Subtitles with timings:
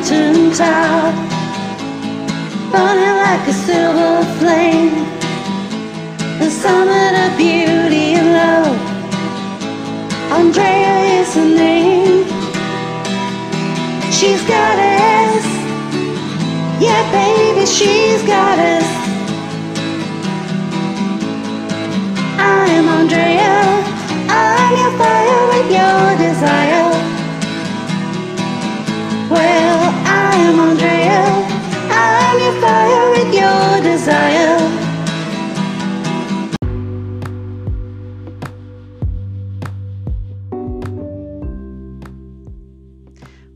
[0.00, 1.14] mountain top,
[2.72, 5.04] burning like a silver flame.
[6.38, 8.78] The summit of beauty and love.
[10.32, 12.24] Andrea is her name.
[14.10, 15.46] She's us.
[16.80, 18.88] Yeah, baby, she's got us.
[22.38, 23.54] I'm Andrea.
[24.30, 26.80] I'm your fire with your desire.
[29.30, 29.79] Well,
[30.32, 31.24] Am Andrea.
[31.90, 34.58] I'm your fire with your desire.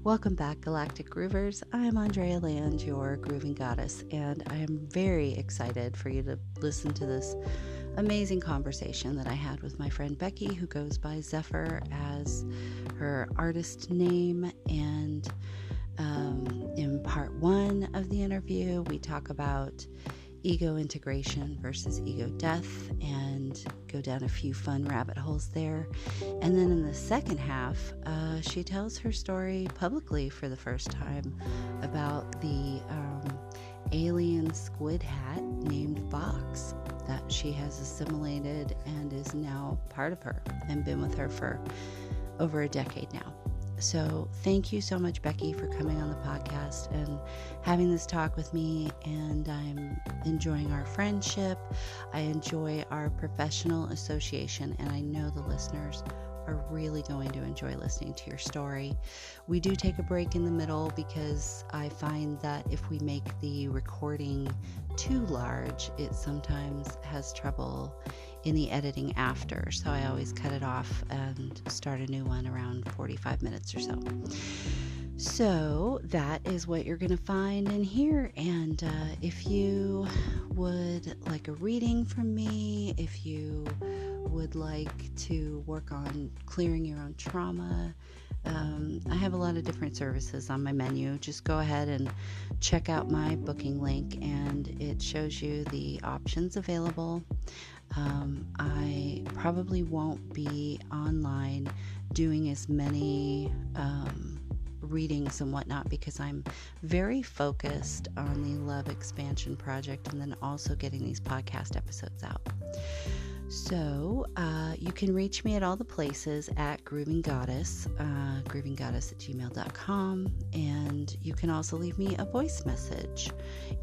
[0.02, 1.62] Welcome back, Galactic Groovers.
[1.72, 6.92] I'm Andrea Land, your grooving goddess, and I am very excited for you to listen
[6.94, 7.36] to this
[7.96, 12.44] amazing conversation that I had with my friend Becky, who goes by Zephyr as
[12.98, 14.50] her artist name.
[14.68, 15.28] And
[15.98, 19.86] um, in part one of the interview, we talk about
[20.44, 25.88] ego integration versus ego death and go down a few fun rabbit holes there.
[26.42, 30.90] And then in the second half, uh, she tells her story publicly for the first
[30.90, 31.34] time
[31.82, 33.38] about the um,
[33.92, 36.74] alien squid hat named Box
[37.06, 41.58] that she has assimilated and is now part of her and been with her for
[42.38, 43.32] over a decade now.
[43.78, 47.18] So, thank you so much, Becky, for coming on the podcast and
[47.62, 48.90] having this talk with me.
[49.04, 51.58] And I'm enjoying our friendship.
[52.12, 56.02] I enjoy our professional association, and I know the listeners
[56.46, 58.94] are really going to enjoy listening to your story.
[59.48, 63.38] We do take a break in the middle because I find that if we make
[63.40, 64.54] the recording
[64.96, 67.96] too large, it sometimes has trouble
[68.44, 69.70] in the editing after.
[69.70, 73.80] So I always cut it off and start a new one around 45 minutes or
[73.80, 73.98] so.
[75.16, 78.32] So that is what you're going to find in here.
[78.36, 80.06] And uh, if you
[80.54, 83.64] would like a reading from me, if you
[84.28, 87.94] would like to work on clearing your own trauma,
[88.46, 91.16] um, I have a lot of different services on my menu.
[91.18, 92.10] Just go ahead and
[92.60, 97.22] check out my booking link, and it shows you the options available.
[97.96, 101.68] Um, I probably won't be online
[102.12, 104.40] doing as many um,
[104.80, 106.44] readings and whatnot because I'm
[106.82, 112.42] very focused on the Love Expansion Project and then also getting these podcast episodes out.
[113.48, 119.12] So uh, you can reach me at all the places at Grooving Goddess, uh, groovinggoddess
[119.12, 120.32] at gmail.com.
[120.54, 123.30] And you can also leave me a voice message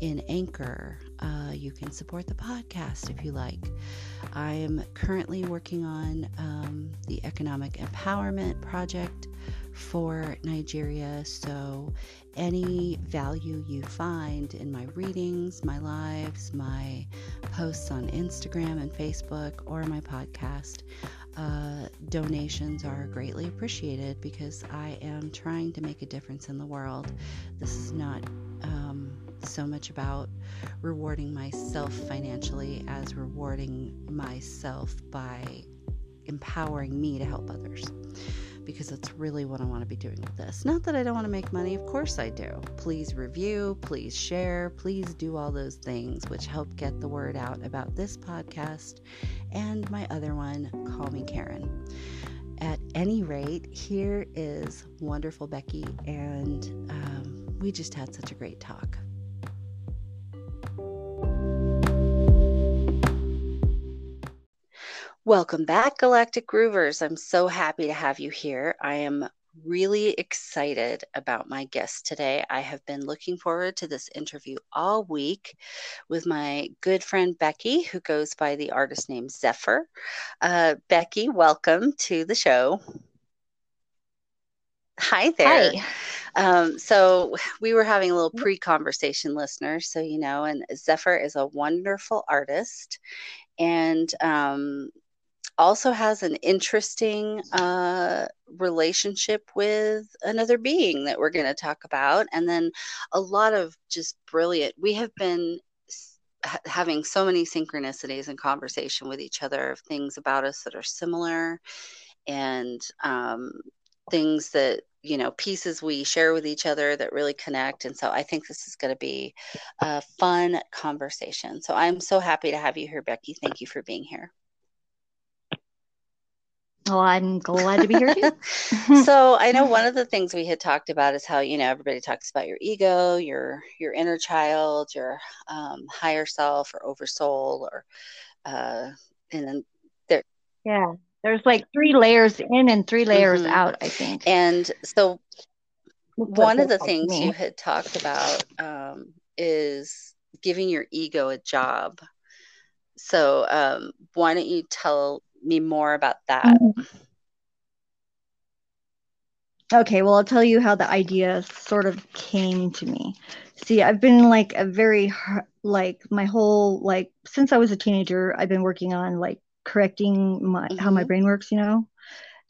[0.02, 0.98] in Anchor.
[1.22, 3.60] Uh, you can support the podcast if you like.
[4.34, 9.28] I am currently working on um, the Economic Empowerment Project
[9.74, 11.24] for Nigeria.
[11.26, 11.94] So,
[12.38, 17.06] any value you find in my readings, my lives, my
[17.52, 20.84] posts on Instagram and Facebook, or my podcast,
[21.38, 26.66] uh, donations are greatly appreciated because I am trying to make a difference in the
[26.66, 27.12] world.
[27.60, 28.24] This is not
[28.64, 29.12] um,
[29.46, 30.30] so much about
[30.82, 35.64] rewarding myself financially as rewarding myself by
[36.26, 37.86] empowering me to help others
[38.64, 40.66] because that's really what I want to be doing with this.
[40.66, 42.50] Not that I don't want to make money, of course I do.
[42.78, 47.66] Please review, please share, please do all those things which help get the word out
[47.66, 49.02] about this podcast
[49.52, 51.86] and my other one, Call Me Karen.
[52.60, 58.60] At any rate, here is wonderful Becky, and um, we just had such a great
[58.60, 58.98] talk.
[65.24, 67.02] Welcome back, Galactic Groovers.
[67.02, 68.76] I'm so happy to have you here.
[68.82, 69.30] I am
[69.64, 72.44] really excited about my guest today.
[72.50, 75.56] I have been looking forward to this interview all week
[76.10, 79.88] with my good friend Becky, who goes by the artist name Zephyr.
[80.42, 82.82] Uh, Becky, welcome to the show.
[85.02, 85.72] Hi there.
[85.74, 85.84] Hi.
[86.36, 89.90] Um, so we were having a little pre-conversation, listeners.
[89.90, 93.00] So you know, and Zephyr is a wonderful artist,
[93.60, 94.90] and um,
[95.58, 98.28] also has an interesting uh,
[98.58, 102.28] relationship with another being that we're going to talk about.
[102.32, 102.72] And then
[103.12, 105.60] a lot of just brilliant, we have been
[106.66, 110.84] having so many synchronicities and conversation with each other of things about us that are
[110.84, 111.60] similar
[112.28, 113.52] and um,
[114.10, 118.10] things that you know pieces we share with each other that really connect and so
[118.10, 119.34] i think this is going to be
[119.82, 123.82] a fun conversation so i'm so happy to have you here becky thank you for
[123.84, 124.32] being here
[126.88, 128.32] Well, I'm glad to be here too.
[129.06, 131.70] so I know one of the things we had talked about is how you know
[131.70, 137.70] everybody talks about your ego, your your inner child, your um, higher self or oversoul,
[137.72, 137.86] or
[138.46, 138.90] uh,
[139.32, 139.66] and then
[140.10, 140.24] there.
[140.66, 143.52] Yeah, there's like three layers in and three layers mm-hmm.
[143.52, 143.78] out.
[143.82, 144.28] I think.
[144.28, 145.20] And so,
[146.16, 152.00] one of the things you had talked about um, is giving your ego a job.
[152.98, 156.46] So, um, why don't you tell me more about that?
[156.46, 156.82] Mm-hmm.
[159.74, 163.16] Okay, well, I'll tell you how the idea sort of came to me.
[163.56, 165.14] See, I've been like a very,
[165.64, 170.46] like, my whole, like, since I was a teenager, I've been working on like correcting
[170.46, 170.78] my, mm-hmm.
[170.78, 171.08] how my mm-hmm.
[171.08, 171.88] brain works, you know?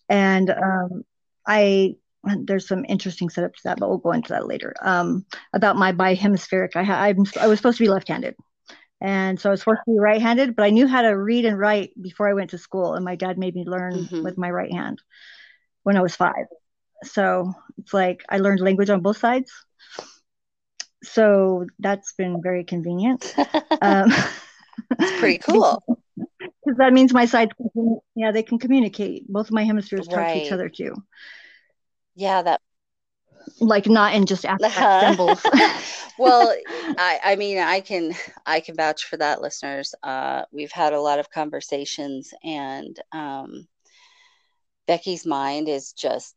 [0.10, 1.04] And um,
[1.48, 4.74] I, there's some interesting setup to that, but we'll go into that later.
[4.82, 8.36] Um, about my bihemispheric, I, I'm, I was supposed to be left handed.
[9.00, 11.46] And so I was supposed to be right handed, but I knew how to read
[11.46, 12.94] and write before I went to school.
[12.94, 14.24] And my dad made me learn mm-hmm.
[14.24, 15.02] with my right hand
[15.84, 16.46] when I was five
[17.04, 19.52] so it's like I learned language on both sides.
[21.04, 23.34] So that's been very convenient.
[23.82, 24.12] um,
[25.00, 25.84] it's pretty cool.
[26.64, 27.52] Because that means my sides,
[28.16, 29.28] yeah, they can communicate.
[29.28, 30.34] Both of my hemispheres talk right.
[30.34, 30.96] to each other too.
[32.16, 32.62] Yeah, that
[33.60, 35.42] like not in just abstract symbols.
[36.20, 36.56] well,
[36.98, 38.14] I, I mean, I can
[38.46, 39.96] I can vouch for that, listeners.
[40.04, 43.68] Uh, we've had a lot of conversations, and um,
[44.88, 46.36] Becky's mind is just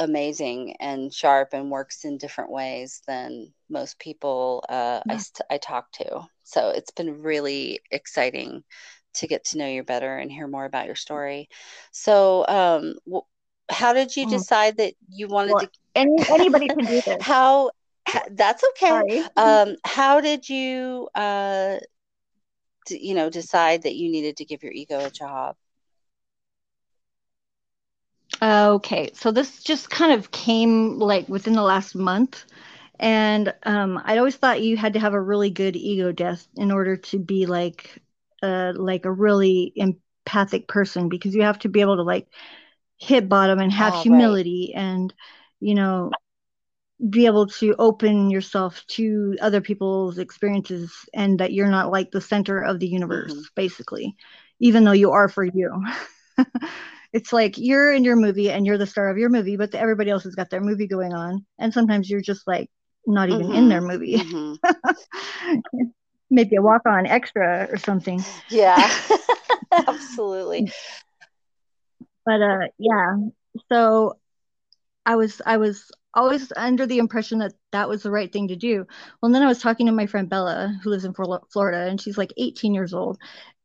[0.00, 5.18] amazing and sharp and works in different ways than most people uh, yeah.
[5.50, 6.22] I, I talk to.
[6.42, 8.64] So it's been really exciting
[9.14, 11.48] to get to know you better and hear more about your story.
[11.92, 13.22] So, um, w-
[13.70, 14.30] how did you mm.
[14.30, 15.70] decide that you wanted well, to?
[15.94, 17.22] Any, anybody can do this.
[17.22, 17.70] How?
[18.30, 19.24] that's okay.
[19.36, 21.78] Um, how did you, uh,
[22.86, 25.56] d- you know, decide that you needed to give your ego a job?
[28.42, 32.44] Okay, so this just kind of came like within the last month.
[33.00, 36.70] And um, I always thought you had to have a really good ego death in
[36.70, 38.02] order to be like,
[38.44, 42.28] uh, like a really empathic person because you have to be able to like
[42.98, 44.82] hit bottom and have oh, humility right.
[44.82, 45.14] and,
[45.60, 46.10] you know,
[47.10, 52.20] be able to open yourself to other people's experiences and that you're not like the
[52.20, 53.54] center of the universe, mm-hmm.
[53.54, 54.14] basically,
[54.60, 55.82] even though you are for you.
[57.12, 60.10] it's like you're in your movie and you're the star of your movie, but everybody
[60.10, 61.44] else has got their movie going on.
[61.58, 62.70] And sometimes you're just like
[63.06, 63.56] not even mm-hmm.
[63.56, 64.16] in their movie.
[64.16, 65.84] Mm-hmm.
[66.34, 68.20] Maybe a walk on extra or something.
[68.50, 68.90] Yeah,
[69.72, 70.72] absolutely.
[72.26, 73.16] But uh, yeah,
[73.70, 74.18] so
[75.06, 78.56] I was, I was always under the impression that that was the right thing to
[78.56, 78.84] do.
[79.20, 82.18] Well, then I was talking to my friend Bella, who lives in Florida, and she's
[82.18, 83.18] like 18 years old.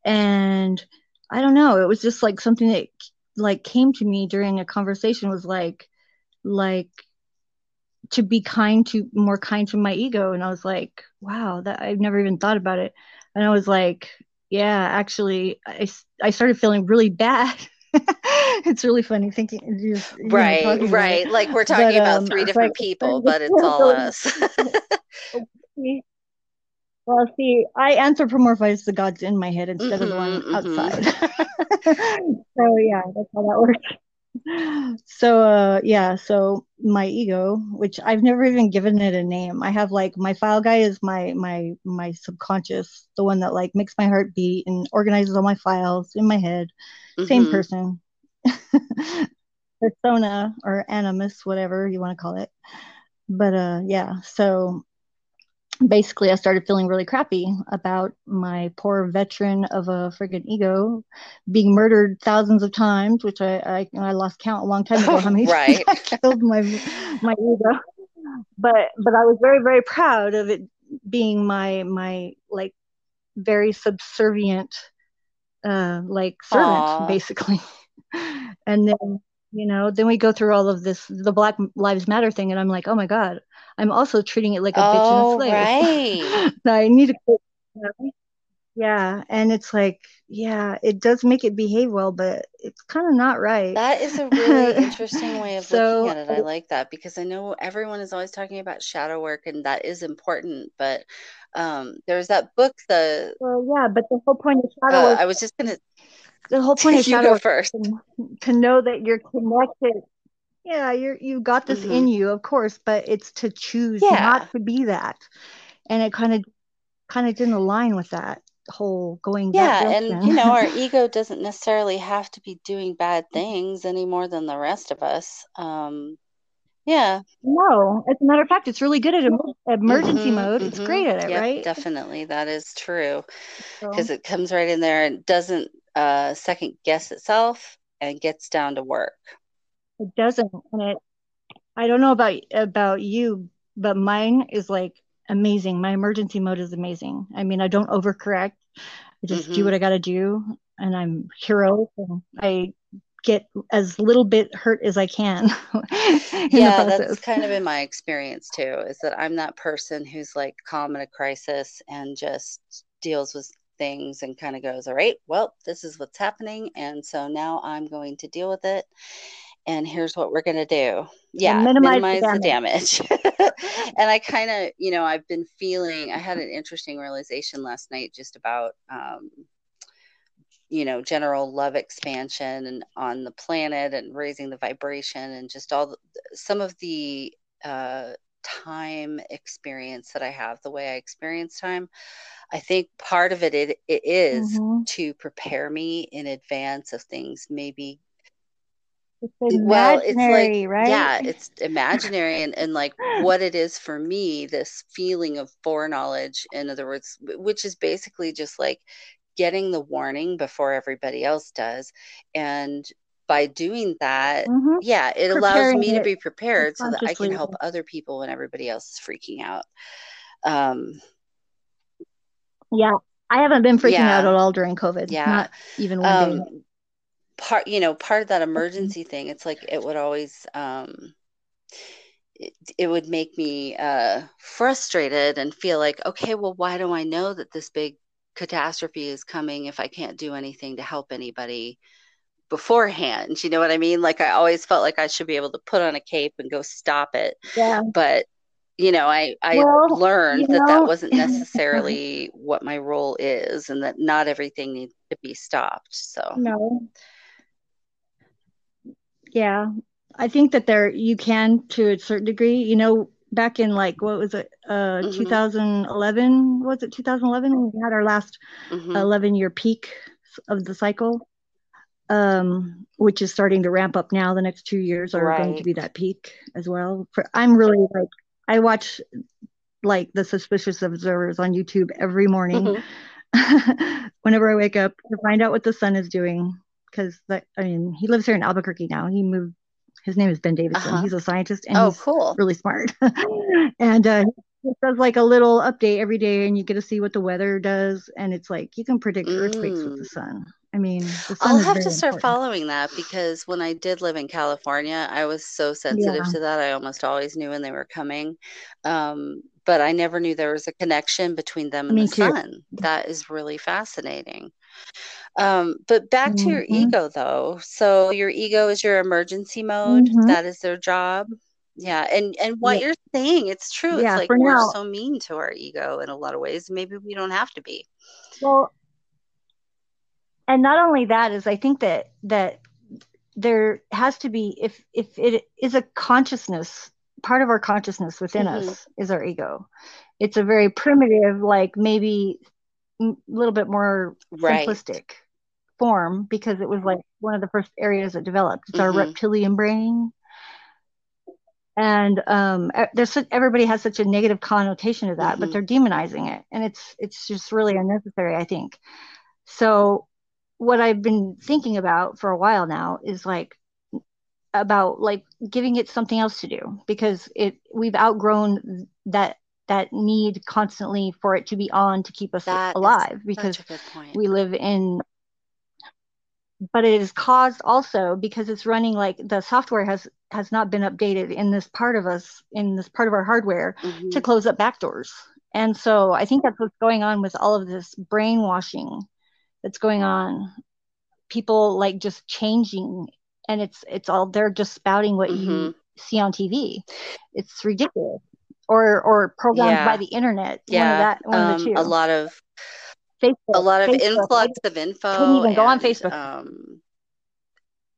[0.05, 0.83] And
[1.31, 2.87] I don't know, it was just like something that
[3.35, 5.87] like came to me during a conversation was like
[6.43, 6.89] like
[8.11, 10.33] to be kind to more kind to my ego.
[10.33, 12.93] And i was like wow that i've never even thought about it.
[13.35, 14.09] And i was like
[14.49, 15.87] yeah actually i,
[16.21, 17.55] I started feeling really bad.
[18.65, 22.43] It's really funny thinking just, right know, right like we're talking but, about um, three
[22.43, 24.25] different like, people but it's all us.
[27.05, 30.55] well see i anthropomorphize the gods in my head instead mm-hmm, of the one mm-hmm.
[30.55, 31.05] outside.
[32.59, 33.79] So yeah, that's how that works.
[35.05, 39.63] So uh yeah, so my ego, which I've never even given it a name.
[39.63, 43.71] I have like my file guy is my my my subconscious, the one that like
[43.75, 46.69] makes my heart beat and organizes all my files in my head.
[47.17, 47.25] Mm-hmm.
[47.27, 48.01] Same person.
[49.81, 52.49] Persona or animus, whatever you want to call it.
[53.29, 54.83] But uh yeah, so
[55.87, 61.03] basically I started feeling really crappy about my poor veteran of a friggin' ego
[61.49, 65.17] being murdered thousands of times, which I I, I lost count a long time ago.
[65.19, 65.83] how many right.
[65.87, 66.61] I killed my
[67.21, 67.79] my ego?
[68.57, 70.61] But but I was very very proud of it
[71.09, 72.73] being my my like
[73.37, 74.75] very subservient
[75.65, 77.07] uh like servant Aww.
[77.07, 77.61] basically.
[78.65, 79.21] and then
[79.51, 82.59] you know then we go through all of this the black lives matter thing and
[82.59, 83.39] i'm like oh my god
[83.77, 86.53] i'm also treating it like a oh, bitch and a oh, slave.
[86.65, 86.83] right.
[86.83, 88.11] I need to
[88.75, 93.13] yeah and it's like yeah it does make it behave well but it's kind of
[93.13, 93.75] not right.
[93.75, 96.37] That is a really interesting way of so, looking at it.
[96.37, 99.85] I like that because i know everyone is always talking about shadow work and that
[99.85, 101.03] is important but
[101.55, 105.19] um there's that book the well yeah but the whole point of shadow uh, work
[105.19, 105.77] i was just gonna
[106.49, 107.75] the whole point of shadow first.
[108.41, 110.03] to, know that you're connected.
[110.65, 111.91] Yeah you're you got this mm-hmm.
[111.91, 114.19] in you of course but it's to choose yeah.
[114.19, 115.17] not to be that.
[115.89, 116.43] And it kind of
[117.07, 121.41] kind of didn't align with that whole going yeah and you know our ego doesn't
[121.41, 125.45] necessarily have to be doing bad things any more than the rest of us.
[125.55, 126.17] Um
[126.85, 127.21] yeah.
[127.41, 129.23] No as a matter of fact it's really good at
[129.67, 130.61] emergency mm-hmm, mode.
[130.61, 130.67] Mm-hmm.
[130.67, 131.63] it's great at it yep, right?
[131.63, 132.25] definitely.
[132.25, 133.23] That is true.
[133.79, 134.13] Because so.
[134.13, 138.83] it comes right in there and doesn't uh second guess itself and gets down to
[138.83, 139.17] work
[139.99, 140.97] it doesn't and it
[141.75, 144.93] i don't know about about you but mine is like
[145.29, 145.79] amazing.
[145.79, 147.27] My emergency mode is amazing.
[147.35, 148.53] I mean, I don't overcorrect.
[148.77, 149.53] I just mm-hmm.
[149.53, 150.43] do what I got to do,
[150.77, 151.89] and I'm hero.
[151.97, 152.73] And I
[153.23, 155.49] get as little bit hurt as I can.
[156.51, 158.83] yeah, that's kind of in my experience too.
[158.87, 162.59] Is that I'm that person who's like calm in a crisis and just
[163.01, 167.03] deals with things and kind of goes, all right, well, this is what's happening, and
[167.03, 168.85] so now I'm going to deal with it
[169.69, 171.07] and here's what we're going to do.
[171.33, 172.97] Yeah, minimize, minimize the damage.
[172.97, 173.51] The damage.
[173.97, 177.91] and I kind of, you know, I've been feeling, I had an interesting realization last
[177.91, 179.29] night just about, um,
[180.69, 185.71] you know, general love expansion and on the planet and raising the vibration and just
[185.71, 185.97] all the,
[186.33, 187.33] some of the
[187.63, 188.13] uh,
[188.63, 191.89] time experience that I have, the way I experience time.
[192.51, 194.83] I think part of it, it, it is mm-hmm.
[194.85, 197.99] to prepare me in advance of things maybe
[199.21, 200.87] it's well it's like right?
[200.87, 206.47] yeah it's imaginary and, and like what it is for me this feeling of foreknowledge
[206.53, 208.79] in other words which is basically just like
[209.35, 211.91] getting the warning before everybody else does
[212.33, 212.85] and
[213.29, 214.77] by doing that mm-hmm.
[214.81, 218.19] yeah it Preparing allows me to be prepared so that i can help other people
[218.19, 219.63] when everybody else is freaking out
[220.43, 220.99] um
[222.71, 222.97] yeah
[223.29, 224.17] i haven't been freaking yeah.
[224.17, 226.61] out at all during covid yeah not even one um, day
[227.37, 228.51] part you know part of that mm-hmm.
[228.51, 231.13] emergency thing it's like it would always um
[232.35, 237.03] it, it would make me uh frustrated and feel like okay well why do i
[237.03, 237.95] know that this big
[238.35, 241.77] catastrophe is coming if i can't do anything to help anybody
[242.49, 245.51] beforehand you know what i mean like i always felt like i should be able
[245.51, 248.25] to put on a cape and go stop it yeah but
[248.77, 253.69] you know i i well, learned that know, that wasn't necessarily what my role is
[253.69, 256.81] and that not everything needs to be stopped so no
[259.33, 259.71] yeah,
[260.15, 262.57] I think that there you can to a certain degree.
[262.57, 265.23] You know, back in like what was it, uh, mm-hmm.
[265.23, 266.63] 2011?
[266.63, 267.71] Was it 2011?
[267.71, 268.37] We had our last
[268.69, 268.95] mm-hmm.
[268.95, 269.93] 11 year peak
[270.47, 271.27] of the cycle,
[272.09, 274.33] um, which is starting to ramp up now.
[274.33, 275.43] The next two years are right.
[275.43, 277.07] going to be that peak as well.
[277.11, 278.09] For I'm really like
[278.47, 278.99] I watch
[279.83, 282.77] like the suspicious observers on YouTube every morning.
[283.35, 284.07] Mm-hmm.
[284.23, 286.53] Whenever I wake up to find out what the sun is doing,
[286.89, 289.07] because I mean he lives here in Albuquerque now.
[289.07, 289.53] He moved.
[290.05, 290.93] His name is Ben Davidson.
[290.93, 291.03] Uh-huh.
[291.03, 292.93] He's a scientist and oh, cool, really smart.
[293.79, 294.23] and uh,
[294.63, 297.21] he does like a little update every day, and you get to see what the
[297.21, 298.09] weather does.
[298.17, 299.37] And it's like you can predict mm.
[299.37, 300.07] earthquakes with the mm.
[300.07, 300.45] sun.
[300.73, 301.03] I mean,
[301.41, 302.21] I'll have to start important.
[302.21, 306.31] following that because when I did live in California, I was so sensitive yeah.
[306.31, 306.59] to that.
[306.59, 308.37] I almost always knew when they were coming.
[308.83, 312.21] Um, but I never knew there was a connection between them and Me the too.
[312.21, 312.63] sun.
[312.73, 314.51] That is really fascinating.
[315.37, 316.87] Um, but back to your mm-hmm.
[316.87, 317.59] ego though.
[317.61, 320.05] So your ego is your emergency mode.
[320.05, 320.27] Mm-hmm.
[320.27, 321.27] That is their job.
[321.75, 322.07] Yeah.
[322.11, 322.87] And and what yeah.
[322.87, 324.01] you're saying, it's true.
[324.01, 324.69] Yeah, it's like we're now.
[324.69, 326.69] so mean to our ego in a lot of ways.
[326.69, 327.85] Maybe we don't have to be.
[328.41, 328.71] Well
[330.49, 332.59] and not only that is I think that that
[333.37, 336.91] there has to be if if it is a consciousness
[337.23, 338.69] part of our consciousness within mm-hmm.
[338.69, 339.67] us is our ego
[340.19, 342.39] it's a very primitive like maybe
[343.01, 344.67] a little bit more right.
[344.67, 345.11] simplistic
[345.79, 348.65] form because it was like one of the first areas that developed.
[348.67, 348.97] It's mm-hmm.
[348.97, 350.11] our reptilian brain.
[351.77, 355.39] And um, there's such, everybody has such a negative connotation to that, mm-hmm.
[355.39, 358.77] but they're demonizing it, and it's it's just really unnecessary, I think.
[359.45, 360.08] So,
[360.59, 363.55] what I've been thinking about for a while now is like
[364.53, 369.37] about like giving it something else to do because it we've outgrown that
[369.67, 373.57] that need constantly for it to be on to keep us that alive because
[374.15, 374.99] we live in
[376.73, 380.81] but it is caused also because it's running like the software has has not been
[380.81, 384.09] updated in this part of us in this part of our hardware mm-hmm.
[384.09, 385.09] to close up backdoors
[385.53, 388.99] and so i think that's what's going on with all of this brainwashing
[389.63, 390.51] that's going on
[391.29, 393.07] people like just changing
[393.47, 395.49] and it's it's all they're just spouting what mm-hmm.
[395.49, 396.79] you see on tv
[397.33, 398.21] it's ridiculous
[398.69, 399.85] or or programmed yeah.
[399.85, 400.61] by the internet.
[400.67, 402.41] Yeah, one of that, one um, A lot of
[403.21, 404.01] Facebook, a lot of Facebook.
[404.01, 405.17] influx of info.
[405.17, 406.13] Couldn't even and, go on Facebook.
[406.13, 406.81] Um,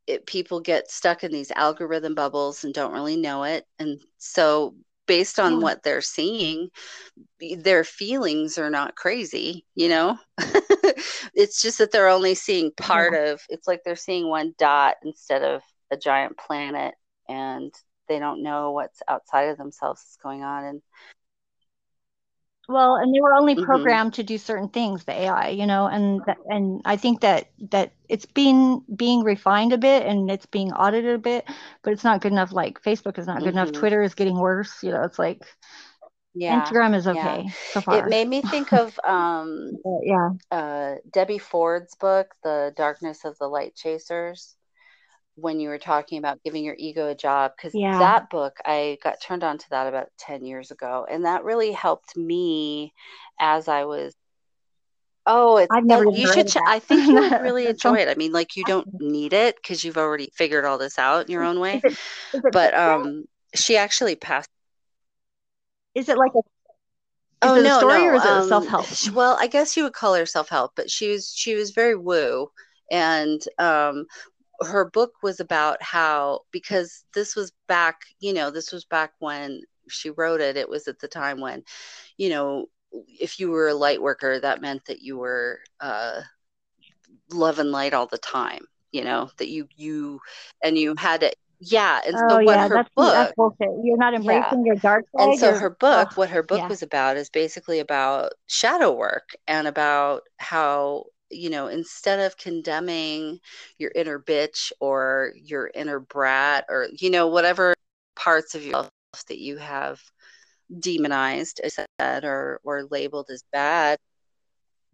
[0.07, 4.73] it, people get stuck in these algorithm bubbles and don't really know it, and so
[5.11, 5.59] based on yeah.
[5.59, 6.69] what they're seeing
[7.57, 10.17] their feelings are not crazy you know
[11.33, 13.31] it's just that they're only seeing part yeah.
[13.31, 16.93] of it's like they're seeing one dot instead of a giant planet
[17.27, 17.73] and
[18.07, 20.81] they don't know what's outside of themselves is going on and
[22.71, 23.65] well and they were only mm-hmm.
[23.65, 24.21] programmed mm-hmm.
[24.21, 28.25] to do certain things the ai you know and and i think that that it's
[28.25, 31.45] being being refined a bit and it's being audited a bit
[31.83, 33.57] but it's not good enough like facebook is not good mm-hmm.
[33.59, 35.43] enough twitter is getting worse you know it's like
[36.33, 37.51] yeah instagram is okay yeah.
[37.71, 43.25] so far it made me think of um yeah uh debbie ford's book the darkness
[43.25, 44.55] of the light chasers
[45.41, 47.99] when you were talking about giving your ego a job because yeah.
[47.99, 51.71] that book I got turned on to that about 10 years ago and that really
[51.71, 52.93] helped me
[53.39, 54.15] as I was
[55.27, 58.07] Oh, it's I've never you should ch- I think you would really enjoy it.
[58.09, 61.31] I mean like you don't need it because you've already figured all this out in
[61.31, 61.77] your own way.
[61.77, 64.49] Is it, is it but um she actually passed
[65.93, 66.41] Is it like a
[67.43, 68.05] oh no, story no.
[68.07, 68.85] or is it um, self help?
[69.13, 71.95] Well, I guess you would call her self help, but she was she was very
[71.95, 72.49] woo,
[72.91, 74.05] and um,
[74.63, 79.61] her book was about how because this was back you know this was back when
[79.89, 81.63] she wrote it it was at the time when
[82.17, 82.65] you know
[83.19, 86.21] if you were a light worker that meant that you were uh
[87.31, 90.19] love and light all the time you know that you you
[90.63, 93.69] and you had to yeah and oh, so what yeah, her that's, book that's bullshit.
[93.83, 94.73] you're not embracing yeah.
[94.73, 96.67] your dark side and so or, her book oh, what her book yeah.
[96.67, 103.39] was about is basically about shadow work and about how you know, instead of condemning
[103.77, 107.73] your inner bitch or your inner brat or, you know, whatever
[108.15, 108.89] parts of yourself
[109.27, 110.01] that you have
[110.79, 113.99] demonized, as said, or, or labeled as bad.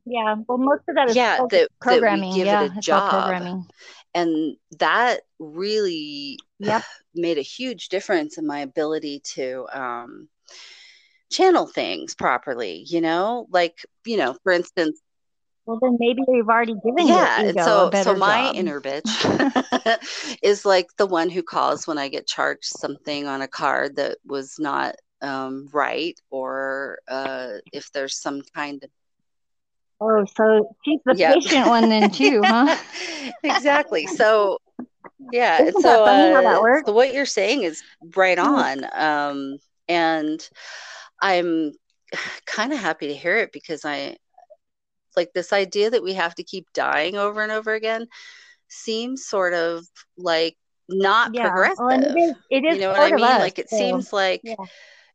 [0.05, 2.29] Yeah, well, most of that is yeah, that, programming.
[2.29, 3.11] That we give yeah, it a job.
[3.11, 3.65] Programming.
[4.13, 6.83] And that really yep.
[7.15, 10.29] made a huge difference in my ability to um,
[11.29, 15.01] channel things properly, you know, like, you know, for instance,
[15.67, 18.55] well, then maybe they've already given yeah, your ego so a better so my job.
[18.55, 23.49] inner bitch is like the one who calls when I get charged something on a
[23.49, 28.89] card that was not um, right, or uh, if there's some kind of
[29.99, 31.35] oh, so she's the yep.
[31.35, 32.77] patient one then too, huh?
[33.43, 34.07] exactly.
[34.07, 34.59] So
[35.33, 37.83] yeah, Isn't so uh, so what you're saying is
[38.15, 38.45] right hmm.
[38.45, 39.57] on, um,
[39.89, 40.49] and
[41.21, 41.73] I'm
[42.45, 44.15] kind of happy to hear it because I
[45.17, 48.07] like this idea that we have to keep dying over and over again
[48.69, 49.85] seems sort of
[50.17, 50.55] like
[50.89, 51.49] not yeah.
[51.49, 51.77] progressive.
[51.79, 53.25] Well, it is, it is you know what I mean?
[53.25, 54.55] Us, like it so, seems like yeah.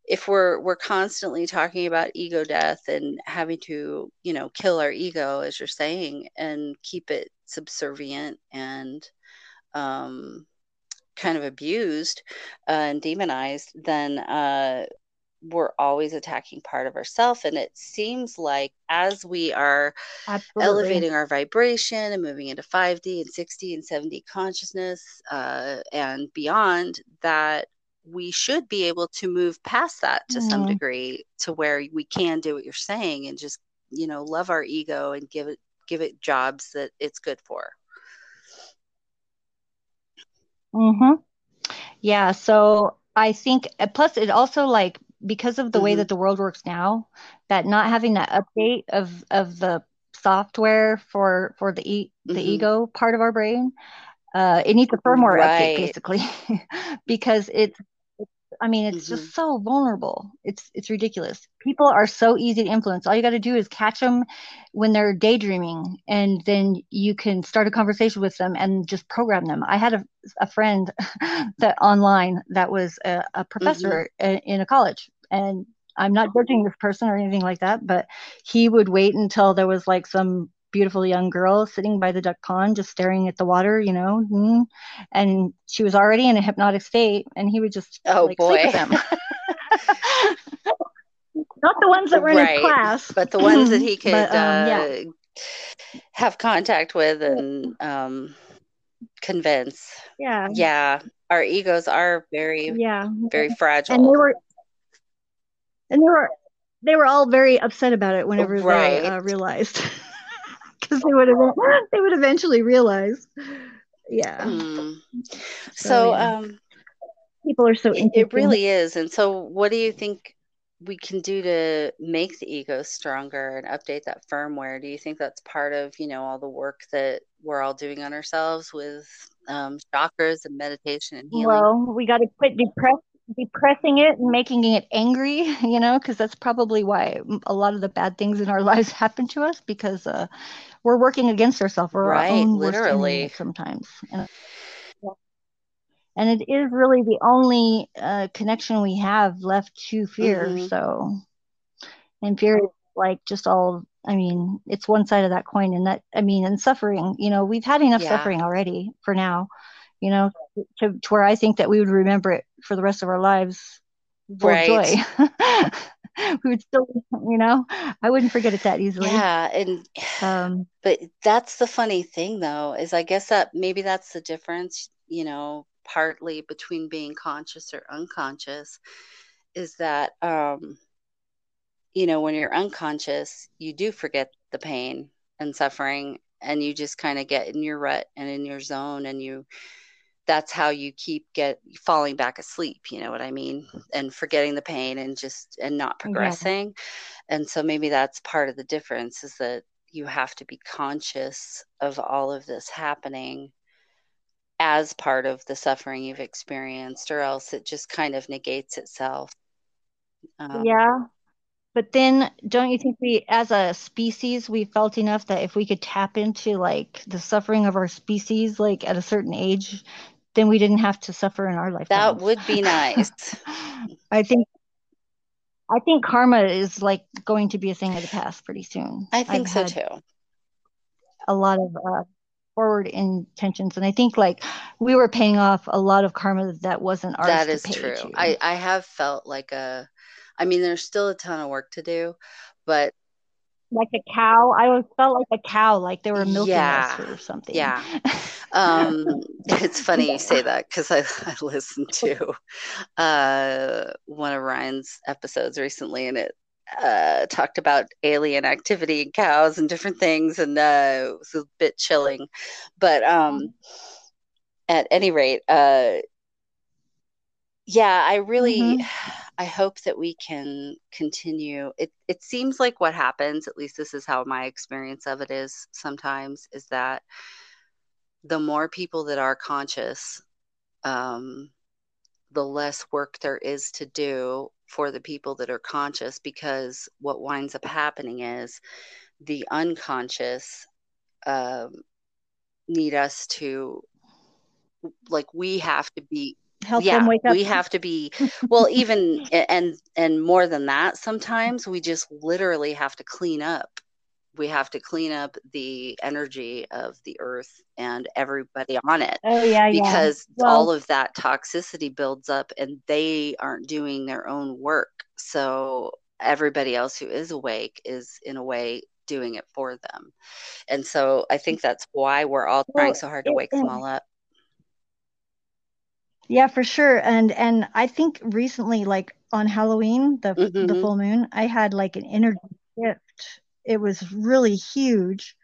[0.04, 4.90] if we're we're constantly talking about ego death and having to, you know, kill our
[4.90, 9.08] ego as you're saying and keep it subservient and
[9.74, 10.46] um
[11.14, 12.22] kind of abused
[12.68, 14.86] uh, and demonized, then uh
[15.42, 19.94] we're always attacking part of ourself and it seems like as we are
[20.28, 20.62] Absolutely.
[20.64, 27.00] elevating our vibration and moving into 5d and 6d and 7d consciousness uh, and beyond
[27.22, 27.66] that
[28.05, 30.50] we should be able to move past that to mm.
[30.50, 30.72] some mm-hmm.
[30.72, 33.59] degree to where we can do what you're saying and just
[33.90, 37.70] you know love our ego and give it give it jobs that it's good for
[40.74, 41.20] mhm
[42.00, 45.85] yeah so I think plus it also like because of the mm-hmm.
[45.85, 47.08] way that the world works now,
[47.48, 49.82] that not having that update of of the
[50.14, 52.40] software for for the e- the mm-hmm.
[52.40, 53.72] ego part of our brain,
[54.35, 55.74] uh, it needs a firmware right.
[55.74, 56.20] update basically,
[57.06, 57.78] because it's
[58.60, 59.16] I mean, it's mm-hmm.
[59.16, 60.30] just so vulnerable.
[60.44, 61.40] It's it's ridiculous.
[61.60, 63.06] People are so easy to influence.
[63.06, 64.24] All you got to do is catch them
[64.72, 69.44] when they're daydreaming, and then you can start a conversation with them and just program
[69.44, 69.62] them.
[69.66, 70.04] I had a,
[70.40, 70.92] a friend
[71.58, 74.38] that online that was a, a professor mm-hmm.
[74.44, 78.06] in a college, and I'm not judging this person or anything like that, but
[78.44, 82.37] he would wait until there was like some beautiful young girl sitting by the duck
[82.42, 84.64] pond just staring at the water, you know, mm,
[85.12, 88.54] and she was already in a hypnotic state, and he would just oh like, boy.
[88.54, 88.90] sleep with them.
[91.62, 92.54] Not the ones that were in right.
[92.54, 97.76] his class, but the ones that he could but, um, uh, have contact with and
[97.80, 98.35] um,
[99.20, 99.94] convince.
[100.18, 101.00] Yeah, yeah.
[101.30, 103.94] Our egos are very, yeah, very fragile.
[103.94, 104.35] And they were
[105.92, 106.30] and they were
[106.82, 109.02] they were all very upset about it whenever right.
[109.02, 109.80] they uh, realized
[110.92, 111.55] because they would have
[111.92, 113.26] they would eventually realize.
[114.11, 114.44] Yeah.
[114.44, 114.96] Mm.
[115.24, 115.38] so,
[115.74, 116.37] so yeah.
[116.37, 116.59] um
[117.46, 118.96] people are so it, it really is.
[118.96, 120.37] And so what do you think
[120.81, 124.81] we can do to make the ego stronger and update that firmware?
[124.81, 128.02] Do you think that's part of you know all the work that we're all doing
[128.02, 129.07] on ourselves with
[129.48, 131.46] um, chakras and meditation and healing?
[131.46, 133.02] Well we got to quit depressed
[133.37, 137.81] depressing it and making it angry, you know, because that's probably why a lot of
[137.81, 140.27] the bad things in our lives happen to us because uh,
[140.85, 141.92] we're working against ourselves.
[141.95, 143.29] We're Right, our own literally.
[143.29, 143.88] sometimes.
[144.11, 144.29] And,
[146.16, 150.57] and it is really the only uh, connection we have left to fear.
[150.57, 150.59] Mhm.
[150.59, 151.21] So,
[152.23, 155.75] and fear is like just all, I mean, it's one side of that coin.
[155.75, 158.03] And that, I mean, and suffering, you know, we've had enough Yeah.
[158.03, 159.49] suffering already for now,
[160.02, 160.32] you know,
[160.80, 163.20] to, to where I think that we would remember it for the rest of our
[163.20, 163.80] lives
[164.40, 164.58] full Right.
[164.58, 164.96] joy.
[166.44, 167.66] we would still, you know,
[168.02, 169.24] I wouldn't forget it that easily.
[169.24, 169.88] Yeah, and
[170.22, 174.90] Um, but that's the funny thing though, is I guess that maybe that's the difference,
[175.08, 178.80] you know, partly between being conscious or unconscious,
[179.54, 180.78] is that um,
[181.94, 186.98] you know, when you're unconscious, you do forget the pain and suffering and you just
[186.98, 189.46] kind of get in your rut and in your zone and you
[190.26, 194.54] that's how you keep get falling back asleep you know what i mean and forgetting
[194.54, 196.02] the pain and just and not yeah.
[196.02, 196.74] progressing
[197.28, 201.64] and so maybe that's part of the difference is that you have to be conscious
[201.80, 203.50] of all of this happening
[204.58, 209.32] as part of the suffering you've experienced or else it just kind of negates itself
[210.38, 211.06] um, Yeah.
[211.74, 215.64] But then don't you think we, as a species, we felt enough that if we
[215.64, 219.82] could tap into like the suffering of our species, like at a certain age,
[220.35, 221.88] then we didn't have to suffer in our life.
[221.88, 223.11] that would be nice
[224.11, 224.47] I think
[225.71, 229.09] I think karma is like going to be a thing of the past pretty soon.
[229.12, 230.03] i think I've so too
[231.29, 232.03] a lot of uh,
[232.55, 234.42] forward intentions, and I think like
[234.79, 237.95] we were paying off a lot of karma that wasn't ours That is true.
[237.95, 238.11] to.
[238.14, 239.88] I I have felt like a
[240.38, 242.14] I mean there's still a ton of work to do,
[242.66, 242.92] but
[243.72, 247.16] Like a cow, I always felt like a cow, like they were milking us or
[247.16, 247.56] something.
[247.56, 247.82] Yeah.
[248.52, 252.35] Um it's funny you say that because I, I listened to
[252.96, 256.32] uh one of Ryan's episodes recently and it
[256.82, 261.44] uh talked about alien activity in cows and different things and uh it was a
[261.58, 262.26] bit chilling.
[262.78, 263.54] But um
[264.68, 265.98] at any rate, uh
[267.66, 268.87] yeah, I really Mhm.
[269.42, 271.72] I hope that we can continue.
[271.76, 275.33] It it seems like what happens, at least this is how my experience of it
[275.33, 277.02] is sometimes, is that
[278.22, 280.22] the more people that are conscious,
[280.85, 281.50] um,
[282.31, 287.20] the less work there is to do for the people that are conscious because what
[287.20, 288.61] winds up happening is
[289.22, 290.68] the unconscious
[291.26, 291.72] um,
[292.68, 293.83] need us to
[295.11, 297.33] like we have to be Help yeah them wake up.
[297.33, 298.12] we have to be
[298.51, 303.81] well even and and more than that sometimes we just literally have to clean up
[304.37, 309.44] we have to clean up the energy of the earth and everybody on it Oh
[309.44, 309.83] yeah, yeah.
[309.83, 314.90] because Well, all of that toxicity builds up and they aren't doing their own work
[315.16, 320.12] so everybody else who is awake is in a way doing it for them
[320.68, 323.85] and so i think that's why we're all trying so hard to wake them all
[323.85, 324.03] up
[326.33, 326.99] yeah, for sure.
[326.99, 330.83] And and I think recently, like on Halloween, the the Mhm.
[330.83, 332.38] full moon, I had like an energy
[332.79, 333.40] shift.
[333.64, 335.37] It was really huge,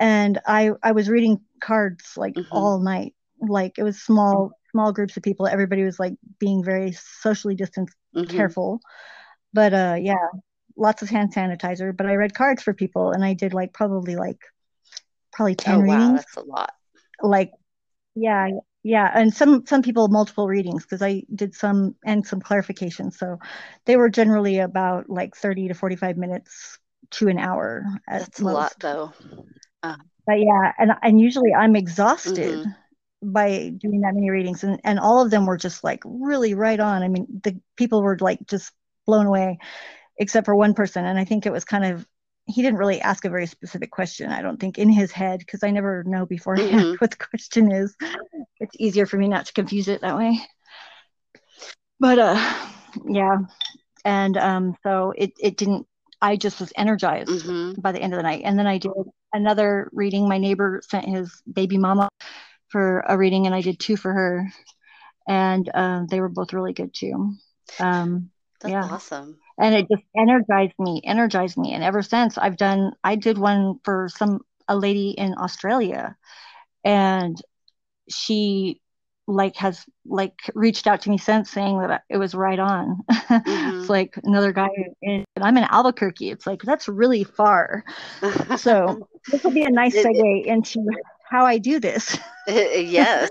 [0.00, 2.44] and I I was reading cards like Mhm.
[2.50, 3.14] all night.
[3.40, 5.46] Like it was small small groups of people.
[5.48, 8.52] Everybody was like being very socially distanced, Mhm.
[8.52, 8.80] careful.
[9.54, 10.28] But uh, yeah,
[10.76, 11.96] lots of hand sanitizer.
[11.96, 14.38] But I read cards for people, and I did like probably like
[15.32, 16.24] probably oh ten wow readings.
[16.24, 16.72] that's a lot
[17.22, 17.52] like
[18.14, 18.48] yeah
[18.82, 23.10] yeah and some some people multiple readings because i did some and some clarification.
[23.10, 23.38] So
[23.84, 26.78] they were generally about like 30 to 45 minutes
[27.12, 28.78] to an hour at that's a lot most.
[28.80, 29.12] though.
[30.26, 32.74] But yeah and and usually i'm exhausted Mhm.
[33.22, 36.80] by doing that many readings and and all of them were just like really right
[36.80, 37.02] on.
[37.02, 38.72] I mean the people were like just
[39.06, 39.58] blown away
[40.18, 42.06] except for one person and i think it was kind of
[42.46, 45.62] he didn't really ask a very specific question i don't think in his head because
[45.62, 46.96] i never know beforehand Mhm.
[46.98, 47.94] what the question is.
[48.60, 50.38] It's easier for me not to confuse it that way.
[52.00, 52.54] But uh
[53.08, 53.36] yeah.
[54.04, 55.86] And um so it it didn't
[56.20, 57.82] i just was energized Mhm.
[57.82, 58.42] by the end of the night.
[58.44, 58.90] And then i did
[59.32, 60.28] another reading.
[60.28, 62.08] My neighbor sent his baby mama
[62.68, 64.46] for a reading and i did two for her.
[65.28, 67.34] And um, they were both really good too.
[67.78, 68.88] Um, that's yeah.
[68.90, 71.72] awesome and it just energized me energized me.
[71.72, 76.16] And ever since i've done i did one for some a lady in australia.
[76.84, 77.40] And
[78.10, 78.80] she
[79.28, 82.98] like has like reached out to me since saying that it was right on.
[83.10, 83.42] Mhm.
[83.80, 84.68] it's like another guy
[85.00, 86.30] in, and i'm in albuquerque.
[86.30, 87.84] It's like that's really far.
[88.56, 90.84] So this will be a nice segue into
[91.30, 92.18] how i do this.
[92.48, 93.30] Yes.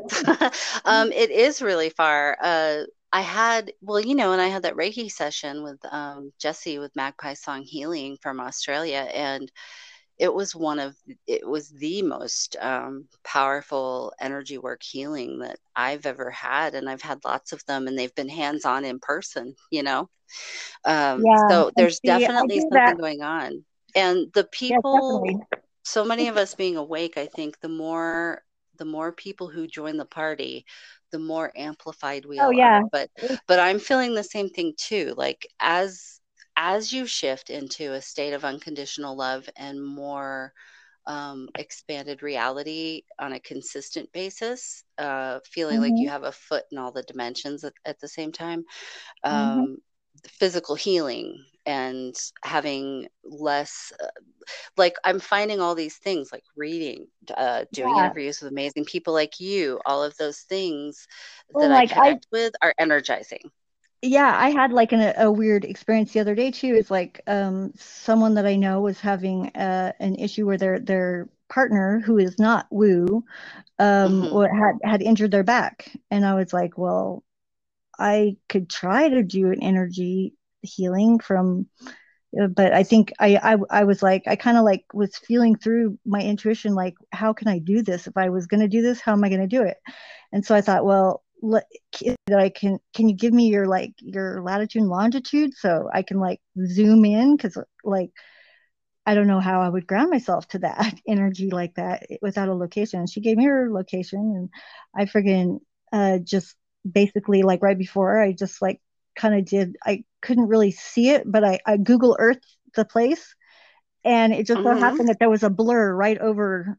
[0.85, 2.37] Um it is really far.
[2.41, 6.79] Uh I had, well, you know, and I had that Reiki session with um, Jesse
[6.79, 9.51] with Magpie Song Healing from Australia, and
[10.19, 10.95] it was one of
[11.27, 17.01] it was the most um, powerful energy work healing that I've ever had, and I've
[17.03, 20.09] had lots of them, and they've been hands on in person, you know.
[20.85, 22.97] Um, Yeah, so there's see, definitely something that.
[22.97, 25.41] going on, and the people, definitely.
[25.83, 28.43] so many of us being awake, I think the more
[28.77, 30.65] the more people who join the party,
[31.11, 32.81] the more amplified we Oh all yeah.
[32.81, 32.83] are.
[32.91, 33.09] But
[33.47, 35.13] but I'm feeling the same thing too.
[35.17, 36.19] Like as
[36.57, 40.53] as you shift into a state of unconditional love and more
[41.07, 46.63] um, expanded reality on a consistent basis, uh, feeling like mhm, you have a foot
[46.71, 48.63] in all the dimensions at, at the same time,
[49.29, 49.65] mhm.
[49.65, 49.77] um,
[50.27, 54.07] physical healing and having less uh,
[54.77, 57.97] like i'm finding all these things like reading uh, doing Yeah.
[57.97, 61.07] interviews with amazing people like you all of those things
[61.53, 63.51] Well, that i like I connect with are energizing
[64.01, 66.75] yeah, I had like an, a weird experience the other day too.
[66.75, 71.29] It's like um someone that I know was having uh, an issue where their their
[71.49, 73.23] partner, who is not woo,
[73.79, 77.23] um, hmm had had injured their back, and I was like, well,
[77.99, 81.67] I could try to do an energy healing from,
[82.41, 85.55] uh, but I think I I, I was like I kind of like was feeling
[85.55, 88.07] through my intuition, like how can I do this?
[88.07, 89.77] If I was going to do this, how am I going to do it?
[90.31, 91.23] And so I thought, well,
[92.27, 96.03] that I can can you give me your like your latitude and longitude so I
[96.03, 98.11] can like zoom in because like
[99.05, 102.53] I don't know how I would ground myself to that energy like that without a
[102.53, 103.07] location.
[103.07, 104.49] She gave me her location and
[104.95, 105.59] I friggin'
[105.91, 106.55] uh just
[106.89, 108.81] basically like right before I just like
[109.15, 112.39] kind of did I couldn't really see it, but I, I Google Earth
[112.75, 113.35] the place
[114.05, 116.77] and it just so hmm happened that there was a blur right over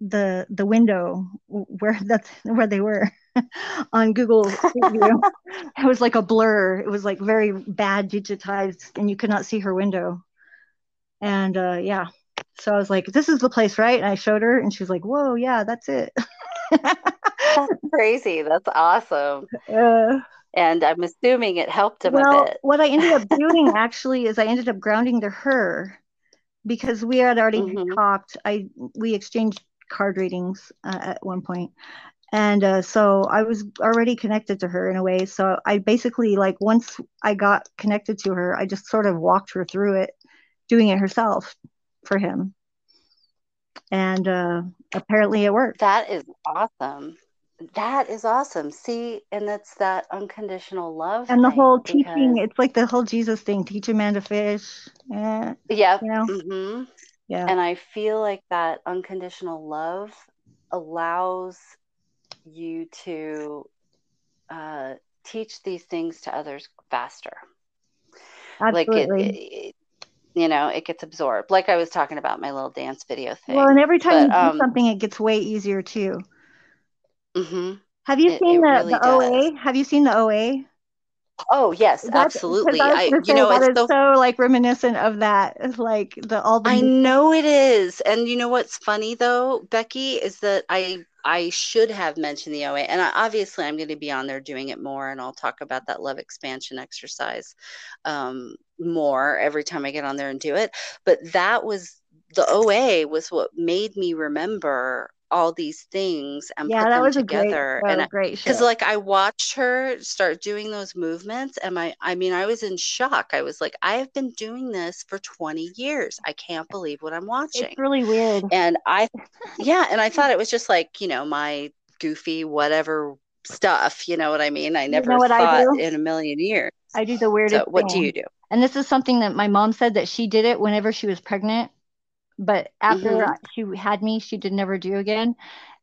[0.00, 3.10] the the window where that's where they were
[3.92, 4.58] on Google
[5.78, 6.80] It was like a blur.
[6.80, 10.22] It was like very bad digitized and you could not see her window.
[11.20, 12.06] And uh yeah.
[12.60, 13.98] So I was like, this is the place, right?
[13.98, 16.12] And I showed her and she was like, whoa, yeah, that's it.
[17.54, 20.18] that's crazy that's awesome uh,
[20.54, 24.26] and i'm assuming it helped him a well, bit what I ended up doing actually
[24.26, 25.98] is I ended up grounding to her
[26.66, 28.36] because we had already hmm talked.
[28.44, 31.42] I we exchanged card readings uh, at one.
[32.32, 35.26] And uh, so I was already connected to her in a way.
[35.26, 39.52] So I basically like once I got connected to her, I just sort of walked
[39.54, 40.10] her through it,
[40.68, 41.56] doing it herself
[42.06, 42.54] for him.
[43.90, 44.62] And uh,
[44.94, 45.80] apparently it worked.
[45.80, 47.16] that is awesome
[47.74, 52.58] that is awesome see and it's that unconditional love And the whole teaching, because it's
[52.58, 54.88] like the whole Jesus thing, teach a man to fish.
[55.08, 56.82] Yeah, yeah you know, hmm
[57.28, 57.48] yeah.
[57.48, 60.12] And I feel like that unconditional love
[60.70, 61.58] allows
[62.44, 63.64] you to
[64.50, 64.94] uh,
[65.24, 67.32] teach these things to others faster.
[68.70, 69.16] Like it, Absolutely.
[69.16, 69.74] it,
[70.34, 71.50] you know, it gets absorbed.
[71.50, 73.56] Like I was talking about my little dance video thing.
[73.56, 76.24] Well, and every time But you do um, something, it gets way easier too.
[77.36, 79.50] Mhm, Have you it, seen it the really the does.
[79.50, 79.54] OA?
[79.56, 80.66] Have you seen the OA?
[81.50, 82.90] Oh yes, That's absolutely.
[82.92, 85.56] I you say know, it's so so like reminiscent of that.
[85.60, 88.00] It's like the all the I know it is.
[88.02, 92.66] And you know what's funny though, Becky, is that I I should have mentioned the
[92.66, 92.80] OA.
[92.80, 95.60] And I, obviously I'm going to be on there doing it more and I'll talk
[95.60, 97.54] about that love expansion exercise
[98.04, 100.72] um, more every time I get on there and do it.
[101.04, 102.00] But that was
[102.34, 107.02] the OA was what made me remember all these things and Yeah, put that them
[107.02, 107.84] was a great together.
[107.88, 108.02] And.
[108.02, 112.32] I, Great because like I watched her start doing those movements and my I mean
[112.32, 113.30] I was in shock.
[113.34, 116.18] I was like I have been doing this for 20 years.
[116.26, 117.52] I can't believe what I'm watching.
[117.62, 118.44] It's really weird.
[118.50, 119.08] And I
[119.58, 123.14] yeah, and I thought it was just like, you know, my goofy whatever
[123.46, 124.76] stuff, you know what I mean?
[124.76, 126.72] I You never know what I thought in a million years.
[126.94, 128.24] I do the So weirdest what do you do?
[128.50, 131.20] And this is something that my mom said that she did it whenever she was
[131.20, 131.72] pregnant,
[132.46, 133.36] but after Mhm.
[133.52, 135.36] she had me, she did never do again.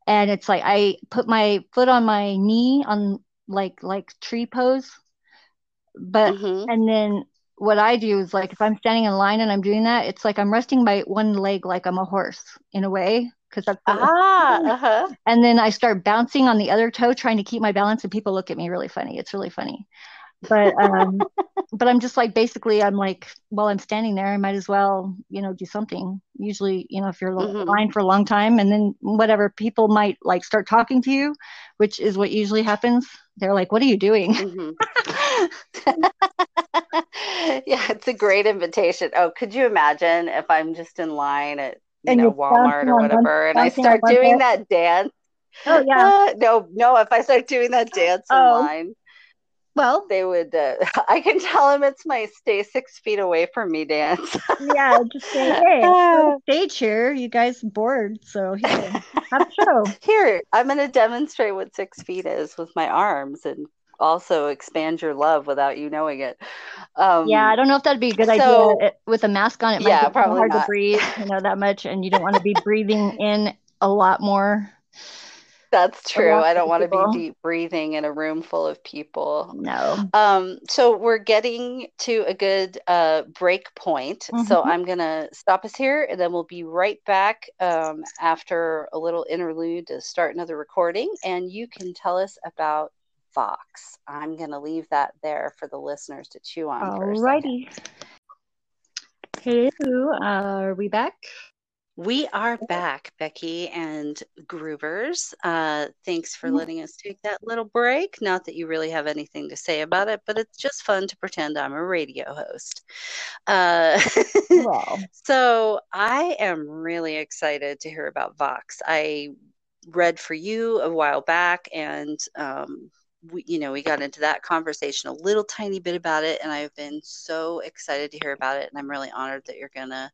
[0.07, 4.91] And it's like I put my foot on my knee on like like tree pose,
[5.95, 6.67] but Mhm.
[6.67, 7.23] and then
[7.57, 10.23] what I do is like if I'm standing in line and I'm doing that, it's
[10.23, 13.81] like I'm resting my one leg like I'm a horse in a way because that's
[13.85, 15.15] Ah, uh-huh.
[15.25, 18.11] and then I start bouncing on the other toe trying to keep my balance and
[18.11, 19.17] people look at me really funny.
[19.17, 19.87] It's really funny.
[20.47, 21.25] But um
[21.71, 25.15] but I'm just like basically I'm like while I'm standing there I might as well,
[25.29, 26.19] you know, do something.
[26.37, 27.65] Usually, you know, if you're in Mhm.
[27.67, 31.35] line for a long time and then whatever people might like start talking to you,
[31.77, 33.07] which is what usually happens.
[33.37, 34.77] They're like, "What are you doing?" Mhm.
[37.65, 39.11] yeah, it's a great invitation.
[39.15, 42.97] Oh, could you imagine if I'm just in line at, you and know, Walmart or
[42.97, 45.11] one whatever, and I start doing that dance?
[45.65, 46.11] Oh yeah.
[46.11, 48.95] Uh, no, no, if I start doing that dance in Oh, line,
[49.75, 50.53] Well, they would.
[50.53, 50.75] Uh,
[51.07, 54.35] I can tell them it's my stay six feet away from me dance.
[54.75, 57.11] yeah, just say, hey, I'm stage here.
[57.11, 58.69] You guys bored, so here,
[59.31, 59.85] have a show.
[60.01, 63.67] Here, I'm going to demonstrate what six feet is with my arms and
[63.99, 66.41] also expand your love without you knowing it.
[66.95, 69.27] Um, yeah, I don't know if that'd be a good so, idea it, with a
[69.27, 69.73] mask on.
[69.73, 70.61] It might yeah, be probably hard not.
[70.61, 73.89] to breathe, you know, that much, and you don't want to be breathing in a
[73.89, 74.71] lot more.
[75.71, 76.33] That's true.
[76.33, 79.53] I don't want to be deep breathing in a room full of people.
[79.55, 80.09] No.
[80.13, 84.23] Um, so we're getting to a good uh, break point.
[84.23, 84.65] So Mhm.
[84.65, 88.97] I'm going to stop us here and then we'll be right back um, after a
[88.97, 91.13] little interlude to start another recording.
[91.23, 92.91] And you can tell us about
[93.35, 93.99] Vox.
[94.07, 97.67] I'm going to leave that there for the listeners to chew on for a second.
[97.69, 97.69] Alrighty.
[99.43, 101.13] Hello, uh, are we back?
[101.99, 105.33] We are back, Becky and Groovers.
[105.43, 108.21] Uh, thanks for letting us take that little break.
[108.21, 111.17] Not that you really have anything to say about it, but it's just fun to
[111.17, 112.83] pretend I'm a radio host.
[113.47, 113.99] Uh,
[114.49, 118.81] Well, so I am really excited to hear about Vox.
[118.87, 119.31] I
[119.89, 122.89] read for you a while back, and um,
[123.29, 126.49] we, you know, we got into that conversation a little tiny bit about it, and
[126.49, 130.09] I've been so excited to hear about it, and I'm really honored that you're gonna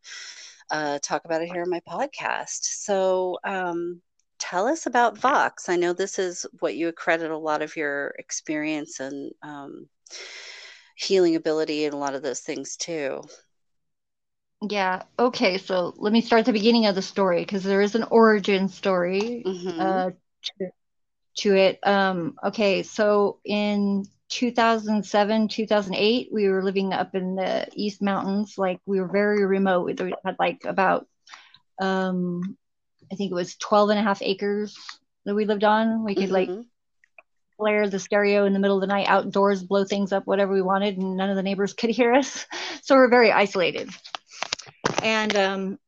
[0.72, 2.64] uh, talk about it here on my podcast.
[2.64, 4.02] So, um,
[4.40, 5.70] tell us about Vox.
[5.70, 9.88] I know this is what you accredit a lot of your experience and um,
[10.96, 13.22] healing ability and a lot of those things too.
[14.70, 15.04] yeah.
[15.20, 18.04] Okay, so let me start at the beginning of the story because there is an
[18.10, 19.80] origin story Mhm.
[19.80, 20.12] uh,
[20.60, 20.68] to,
[21.38, 21.80] to it.
[21.86, 28.56] Um, okay, so in 2007, 2008, we were living up in the East Mountains.
[28.58, 29.86] Like we were very remote.
[29.86, 31.08] We had like about,
[31.82, 32.58] um,
[33.12, 34.78] I think it was 12 and a half acres
[35.26, 36.04] that we lived on.
[36.04, 36.66] We could like Mhm.
[37.58, 40.62] flare the stereo in the middle of the night outdoors, blow things up, whatever we
[40.62, 42.46] wanted, and none of the neighbors could hear us.
[42.82, 43.90] So we're very isolated.
[45.04, 45.80] And um,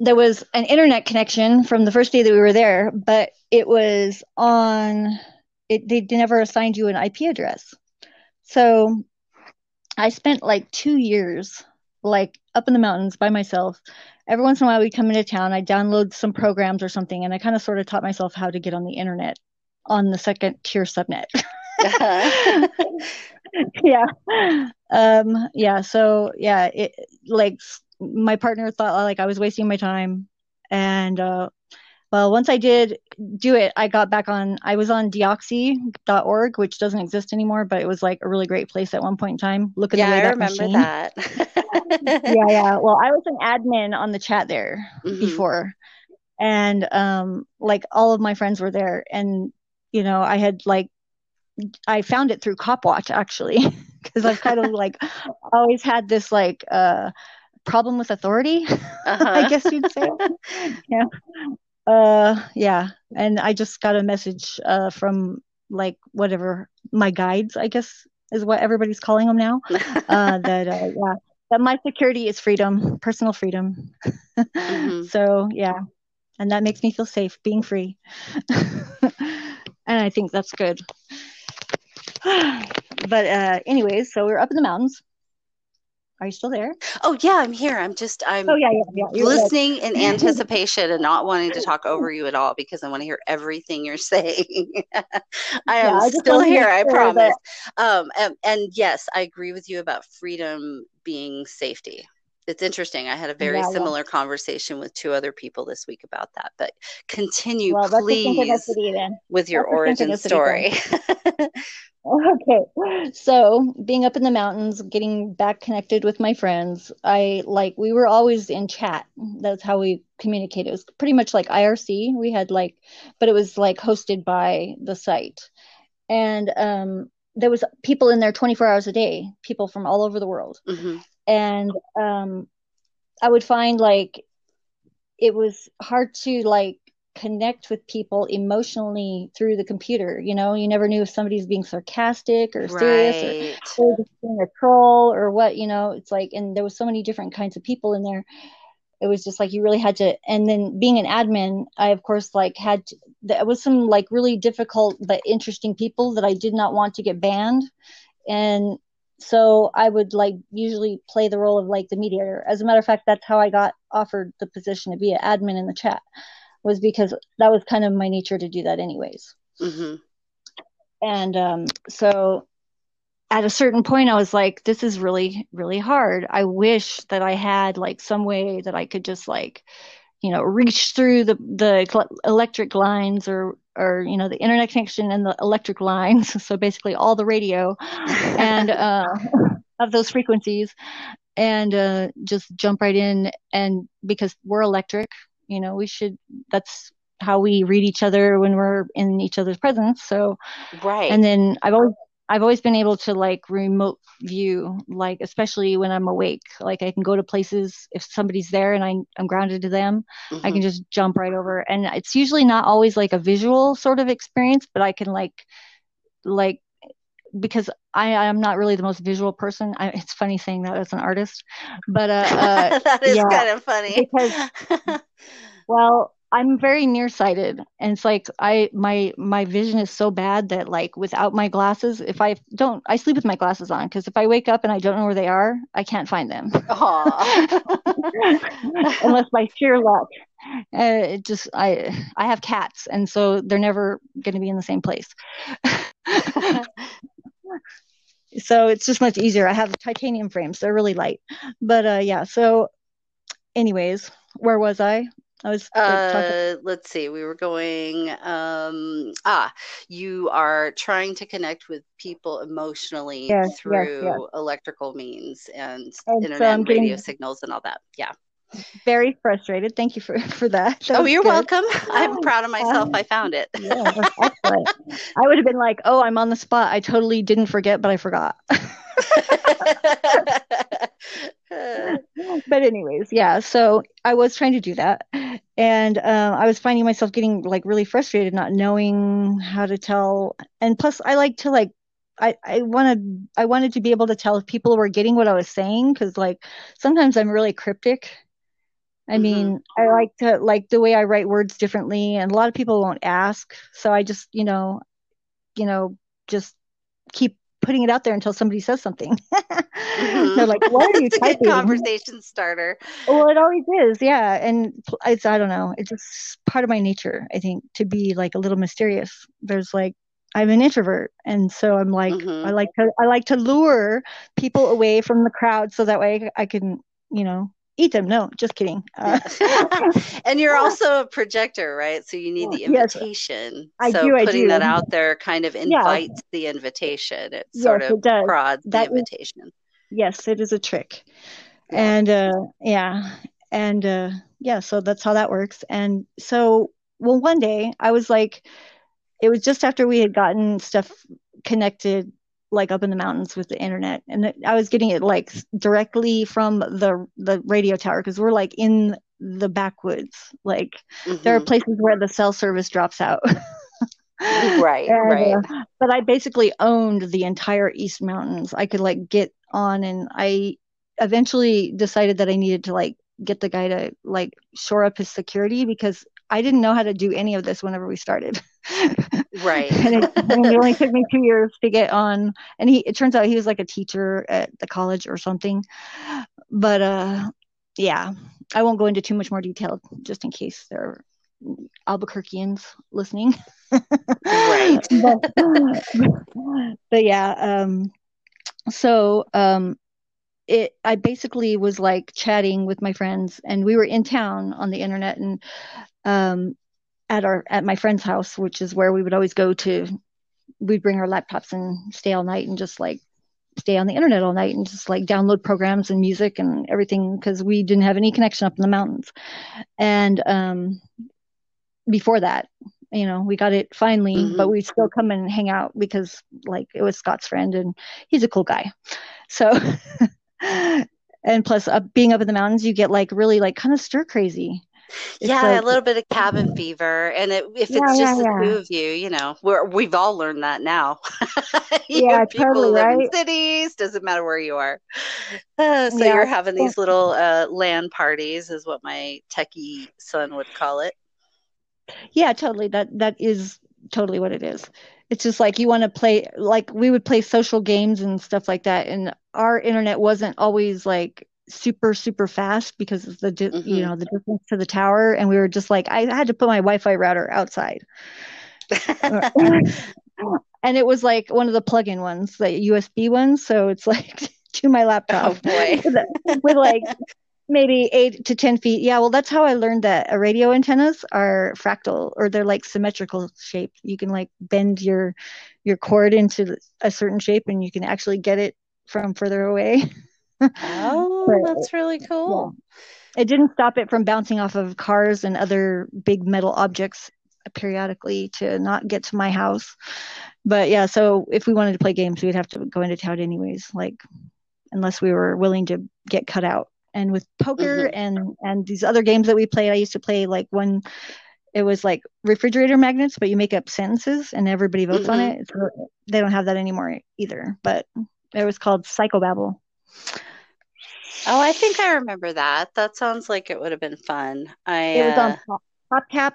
[0.00, 3.66] there was an internet connection from the first day that we were there, but it
[3.66, 5.18] was on,
[5.68, 7.74] it, they never assigned you an IP address.
[8.42, 9.02] So
[9.96, 11.64] I spent like two years,
[12.02, 13.80] like up in the mountains by myself.
[14.28, 17.24] Every once in a while, we'd come into town, I'd download some programs or something,
[17.24, 19.36] and I kind of sort of taught myself how to get on the internet
[19.86, 21.26] on the second tier subnet.
[23.82, 24.06] yeah.
[24.90, 25.80] Um, yeah.
[25.80, 26.94] So yeah, it
[27.26, 27.58] like
[28.00, 30.28] my partner thought like I was wasting my time.
[30.70, 31.50] And uh
[32.12, 32.98] well, once I did
[33.36, 37.82] do it, I got back on I was on deoxy.org, which doesn't exist anymore, but
[37.82, 39.72] it was like a really great place at one point in time.
[39.76, 40.72] Look at yeah, the way I that remember machine.
[40.72, 41.12] that.
[42.00, 42.78] yeah, yeah.
[42.80, 45.44] Well, I was an admin on the chat there Mhm.
[45.44, 45.72] before.
[46.40, 49.52] And um like all of my friends were there and
[49.92, 50.88] you know, I had like
[51.86, 53.58] I found it through Copwatch actually
[54.02, 54.96] because I've kind of like
[55.52, 57.10] always had this like uh
[57.64, 58.66] problem with authority,
[59.34, 59.44] I Uh-huh.
[59.44, 60.10] guess you'd say.
[60.88, 61.04] Yeah.
[61.86, 62.88] Uh yeah.
[63.14, 65.38] And I just got a message uh from
[65.70, 69.60] like whatever my guides, I guess is what everybody's calling them now.
[70.08, 71.14] Uh that uh yeah,
[71.50, 73.92] that my security is freedom, personal freedom.
[74.68, 75.10] Mhm.
[75.10, 75.80] So yeah.
[76.38, 77.96] And that makes me feel safe being free.
[78.50, 80.80] and I think that's good.
[83.08, 85.02] but uh anyways, so we're up in the mountains.
[86.20, 86.72] Are you still there?
[87.02, 87.76] Oh yeah, I'm here.
[87.76, 89.24] I'm just I'm Oh yeah, yeah, yeah.
[89.24, 93.02] Listening in anticipation and not wanting to talk over you at all because I want
[93.02, 94.72] to hear everything you're saying.
[95.66, 97.34] I am I still here, I promise.
[97.76, 102.06] that- Um, and, and yes, I agree with you about freedom being safety.
[102.46, 103.08] It's interesting.
[103.08, 106.52] I had a very similar conversation with two other people this week about that.
[106.56, 106.70] But
[107.08, 108.64] continue, Well, please,
[109.28, 110.72] with your origin story.
[112.48, 113.10] Okay.
[113.12, 117.92] So, being up in the mountains, getting back connected with my friends, I like we
[117.92, 119.06] were always in chat.
[119.40, 120.68] That's how we communicated.
[120.68, 122.14] It was pretty much like IRC.
[122.16, 122.76] We had like,
[123.18, 125.40] but it was like hosted by the site.
[126.08, 130.20] And um there was people in there 24 hours a day, people from all over
[130.20, 130.60] the world.
[130.68, 131.00] Mhm.
[131.26, 132.46] and um
[133.22, 134.24] I would find like
[135.18, 136.78] it was hard to like
[137.16, 140.20] connect with people emotionally through the computer.
[140.20, 143.58] You know, you never knew if somebody's being sarcastic or serious or, Right.
[143.78, 145.56] or just being a troll or what.
[145.56, 148.24] You know, it's like, and there was so many different kinds of people in there.
[149.00, 150.16] It was just like you really had to.
[150.26, 154.06] And then being an admin, I of course like had to, there was some like
[154.10, 157.62] really difficult but interesting people that I did not want to get banned,
[158.28, 158.78] and
[159.18, 162.44] so I would like usually play the role of like the mediator.
[162.48, 165.20] As a matter of fact, that's how I got offered the position to be an
[165.22, 166.02] admin in the chat,
[166.66, 169.36] was because that was kind of my nature to do that anyways.
[169.60, 169.96] hmm
[171.02, 172.46] And um, so
[173.30, 176.26] at a certain point, I was like, this is really, really hard.
[176.30, 179.64] I wish that I had like some way that I could just like,
[180.22, 181.86] you know, reach through the the
[182.24, 186.34] electric lines or or you know the internet connection and the electric lines.
[186.44, 187.76] So basically all the radio
[188.36, 189.06] and uh,
[189.80, 190.74] of those frequencies,
[191.36, 193.30] and uh, just jump right in.
[193.52, 195.08] And because we're electric,
[195.48, 196.18] you know, we should.
[196.50, 200.02] That's how we read each other when we're in each other's presence.
[200.02, 200.36] So
[200.82, 201.10] right.
[201.10, 201.94] And then I've always
[202.28, 206.42] I've always been able to like remote view, like especially when I'm awake.
[206.60, 210.04] Like I can go to places if somebody's there and I, I'm grounded to them,
[210.30, 210.44] mm-hmm.
[210.44, 210.62] I can mm-hmm.
[210.62, 211.60] just jump right over.
[211.60, 215.44] And it's usually not always like a visual sort of experience, but I can like,
[216.24, 216.60] like,
[217.40, 219.74] because I am not really the most visual person.
[219.78, 221.44] I, it's funny saying that as an artist,
[221.88, 224.08] but uh, uh that is yeah, kind of funny.
[224.10, 224.32] because,
[225.68, 230.68] well, I'm very nearsighted and it's like I my my vision is so bad that
[230.68, 234.16] like without my glasses if I don't I sleep with my glasses on because if
[234.16, 236.50] I wake up and I don't know where they are I can't find them.
[239.02, 240.08] Unless by sheer luck
[240.74, 244.56] uh, it just I I have cats and so they're never going to be in
[244.56, 245.08] the same place
[248.38, 251.20] so it's just much easier I have titanium frames they're really light
[251.60, 252.68] but uh yeah so
[253.54, 255.08] anyways where was I
[255.44, 257.08] I was uh, let's see.
[257.10, 259.52] We were going um ah,
[259.88, 264.18] you are trying to connect with people emotionally yes, through yes, yes.
[264.34, 267.80] electrical means and, and internet so and radio signals and all that.
[267.98, 268.12] Yeah.
[268.84, 269.74] Very frustrated.
[269.76, 270.80] Thank you for for that.
[270.80, 271.28] that oh, you're good.
[271.28, 271.64] welcome.
[271.90, 272.90] I'm proud of myself.
[272.94, 273.48] I found it.
[273.58, 274.68] yeah, excellent.
[275.16, 276.72] I would have been like, "Oh, I'm on the spot.
[276.72, 278.36] I totally didn't forget, but I forgot."
[282.48, 283.40] but anyways, yeah.
[283.40, 285.06] So I was trying to do that,
[285.56, 290.36] and uh, I was finding myself getting like really frustrated, not knowing how to tell.
[290.60, 291.72] And plus, I like to like
[292.20, 295.28] I, I wanted I wanted to be able to tell if people were getting what
[295.28, 296.44] I was saying because like
[296.78, 298.10] sometimes I'm really cryptic.
[299.08, 299.22] I mm-hmm.
[299.22, 302.54] mean, I like to like the way I write words differently, and a lot of
[302.54, 304.80] people won't ask, so I just you know,
[305.56, 305.96] you know,
[306.26, 306.54] just
[307.12, 309.16] keep putting it out there until somebody says something.
[309.34, 310.36] mm-hmm.
[310.36, 312.78] They're like, "What are you typing?" conversation starter.
[313.06, 314.34] Well, it always is, yeah.
[314.34, 314.72] And
[315.04, 315.74] it's I don't know.
[315.76, 319.26] It's just part of my nature, I think, to be like a little mysterious.
[319.42, 319.94] There's like
[320.34, 322.46] I'm an introvert, and so I'm like mm-hmm.
[322.46, 324.02] I like to I like to lure
[324.36, 326.80] people away from the crowd so that way I can
[327.10, 328.06] you know eat them.
[328.06, 328.82] No, just kidding.
[328.96, 329.20] Uh,
[330.24, 332.06] and you're also a projector, right?
[332.06, 333.54] So you need the invitation.
[333.54, 334.12] Yes, I so do.
[334.12, 334.48] Putting I do.
[334.48, 336.28] that out there kind of invites yeah.
[336.32, 337.34] the invitation.
[337.34, 339.42] It yes, sort of it prods that the invitation.
[339.46, 339.52] Is,
[339.90, 341.04] yes, it is a trick.
[341.70, 341.82] Yeah.
[341.82, 343.16] And uh, yeah,
[343.50, 344.10] and uh,
[344.40, 345.64] yeah, so that's how that works.
[345.68, 348.46] And so, well, one day I was like,
[349.22, 350.90] it was just after we had gotten stuff
[351.44, 352.12] connected
[352.50, 356.24] like up in the mountains with the internet and i was getting it like directly
[356.24, 360.70] from the the radio tower because we're like in the backwoods like
[361.04, 361.22] mm-hmm.
[361.22, 361.46] there are mm-hmm.
[361.46, 363.20] places where the cell service drops out
[364.20, 369.08] right and, right uh, but i basically owned the entire east mountains i could like
[369.08, 370.56] get on and i
[370.98, 375.08] eventually decided that i needed to like get the guy to like shore up his
[375.08, 378.40] security because I didn't know how to do any of this whenever we started.
[379.42, 379.70] Right.
[379.84, 382.34] and, it, and, it, only took me two years to get on.
[382.58, 385.64] And he, it turns out he was like a teacher at the college or something.
[386.50, 387.30] But uh,
[387.76, 388.12] yeah,
[388.54, 391.04] I won't go into too much more detail just in case there are
[391.86, 393.34] Albuquerqueans listening.
[393.72, 394.78] right.
[394.90, 395.32] but,
[396.90, 397.92] but, yeah, um,
[398.70, 399.78] so um,
[400.46, 404.70] it I basically was like chatting with my friends and we were in town on
[404.70, 405.42] the internet and
[406.04, 406.56] um,
[407.08, 409.86] at our at my friend's house, which is where we would always go to.
[410.60, 413.00] We'd bring our laptops and stay all night and just like
[413.58, 417.16] stay on the internet all night and just like download programs and music and everything
[417.16, 419.12] because we didn't have any connection up in the mountains.
[419.78, 420.80] And um,
[421.88, 422.48] before that,
[422.92, 424.36] you know, we got it finally, mm-hmm.
[424.36, 427.74] but we still come and hang out because like it was Scott's friend and
[428.08, 428.70] he's a cool guy.
[429.28, 429.58] So,
[431.24, 433.80] and plus, uh, being up in the mountains, you get like really like kind of
[433.80, 434.62] stir crazy
[435.20, 438.38] yeah, like, a little bit of cabin fever, and it, if yeah, it's just yeah,
[438.38, 440.98] the two of you, you know, we're we've all learned that now.
[441.88, 443.00] yeah, people totally live right.
[443.00, 443.74] in cities.
[443.74, 444.80] Doesn't matter where you are.
[445.58, 450.52] Uh, so you're having these little uh, LAN parties, is what my techie son would
[450.52, 450.92] call it.
[452.12, 452.68] Yeah, totally.
[452.68, 453.58] That that is
[453.90, 454.68] totally what it is.
[455.08, 458.48] It's just like you want to play, like we would play social games and stuff
[458.48, 463.68] like that, and our internet wasn't always like super super fast because of the mm-hmm.
[463.68, 466.34] you know the distance to the tower and we were just like i had to
[466.34, 467.86] put my wi-fi router outside
[470.66, 473.46] and it was like one of the plug-in ones, the USB ones.
[473.46, 475.36] So it's like to my laptop.
[475.46, 475.50] Oh
[476.42, 476.82] with like
[477.48, 478.82] maybe eight to ten feet.
[478.82, 482.64] Yeah, well, that's how I learned that uh, radio antennas are fractal or they're like
[482.64, 483.72] symmetrical shape.
[483.82, 485.14] You can like bend your
[485.64, 489.84] your cord into a certain shape, and you can actually get it from further away.
[490.38, 492.54] Oh, But, that's really cool.
[493.16, 497.10] It didn't stop it from bouncing off of cars and other big metal objects
[497.54, 499.76] periodically to not get to my house.
[500.44, 503.18] But yeah, so if we wanted to play games, we'd have to go into town
[503.18, 503.94] anyways, like
[504.72, 506.68] unless we were willing to get cut out.
[506.96, 507.92] And with poker Mhm.
[507.94, 510.82] and and these other games that we played, I used to play like one
[511.54, 515.20] it was like refrigerator magnets, but you make up sentences and everybody votes on Mhm.
[515.20, 515.48] it.
[515.52, 515.70] So
[516.10, 517.58] they don't have that anymore either.
[517.62, 517.86] But
[518.34, 519.56] it was called Psychobabble.
[521.26, 522.74] Oh, I think I remember that.
[522.74, 524.54] That sounds like it would have been fun.
[524.66, 526.32] I It was uh, on Pop- PopCap.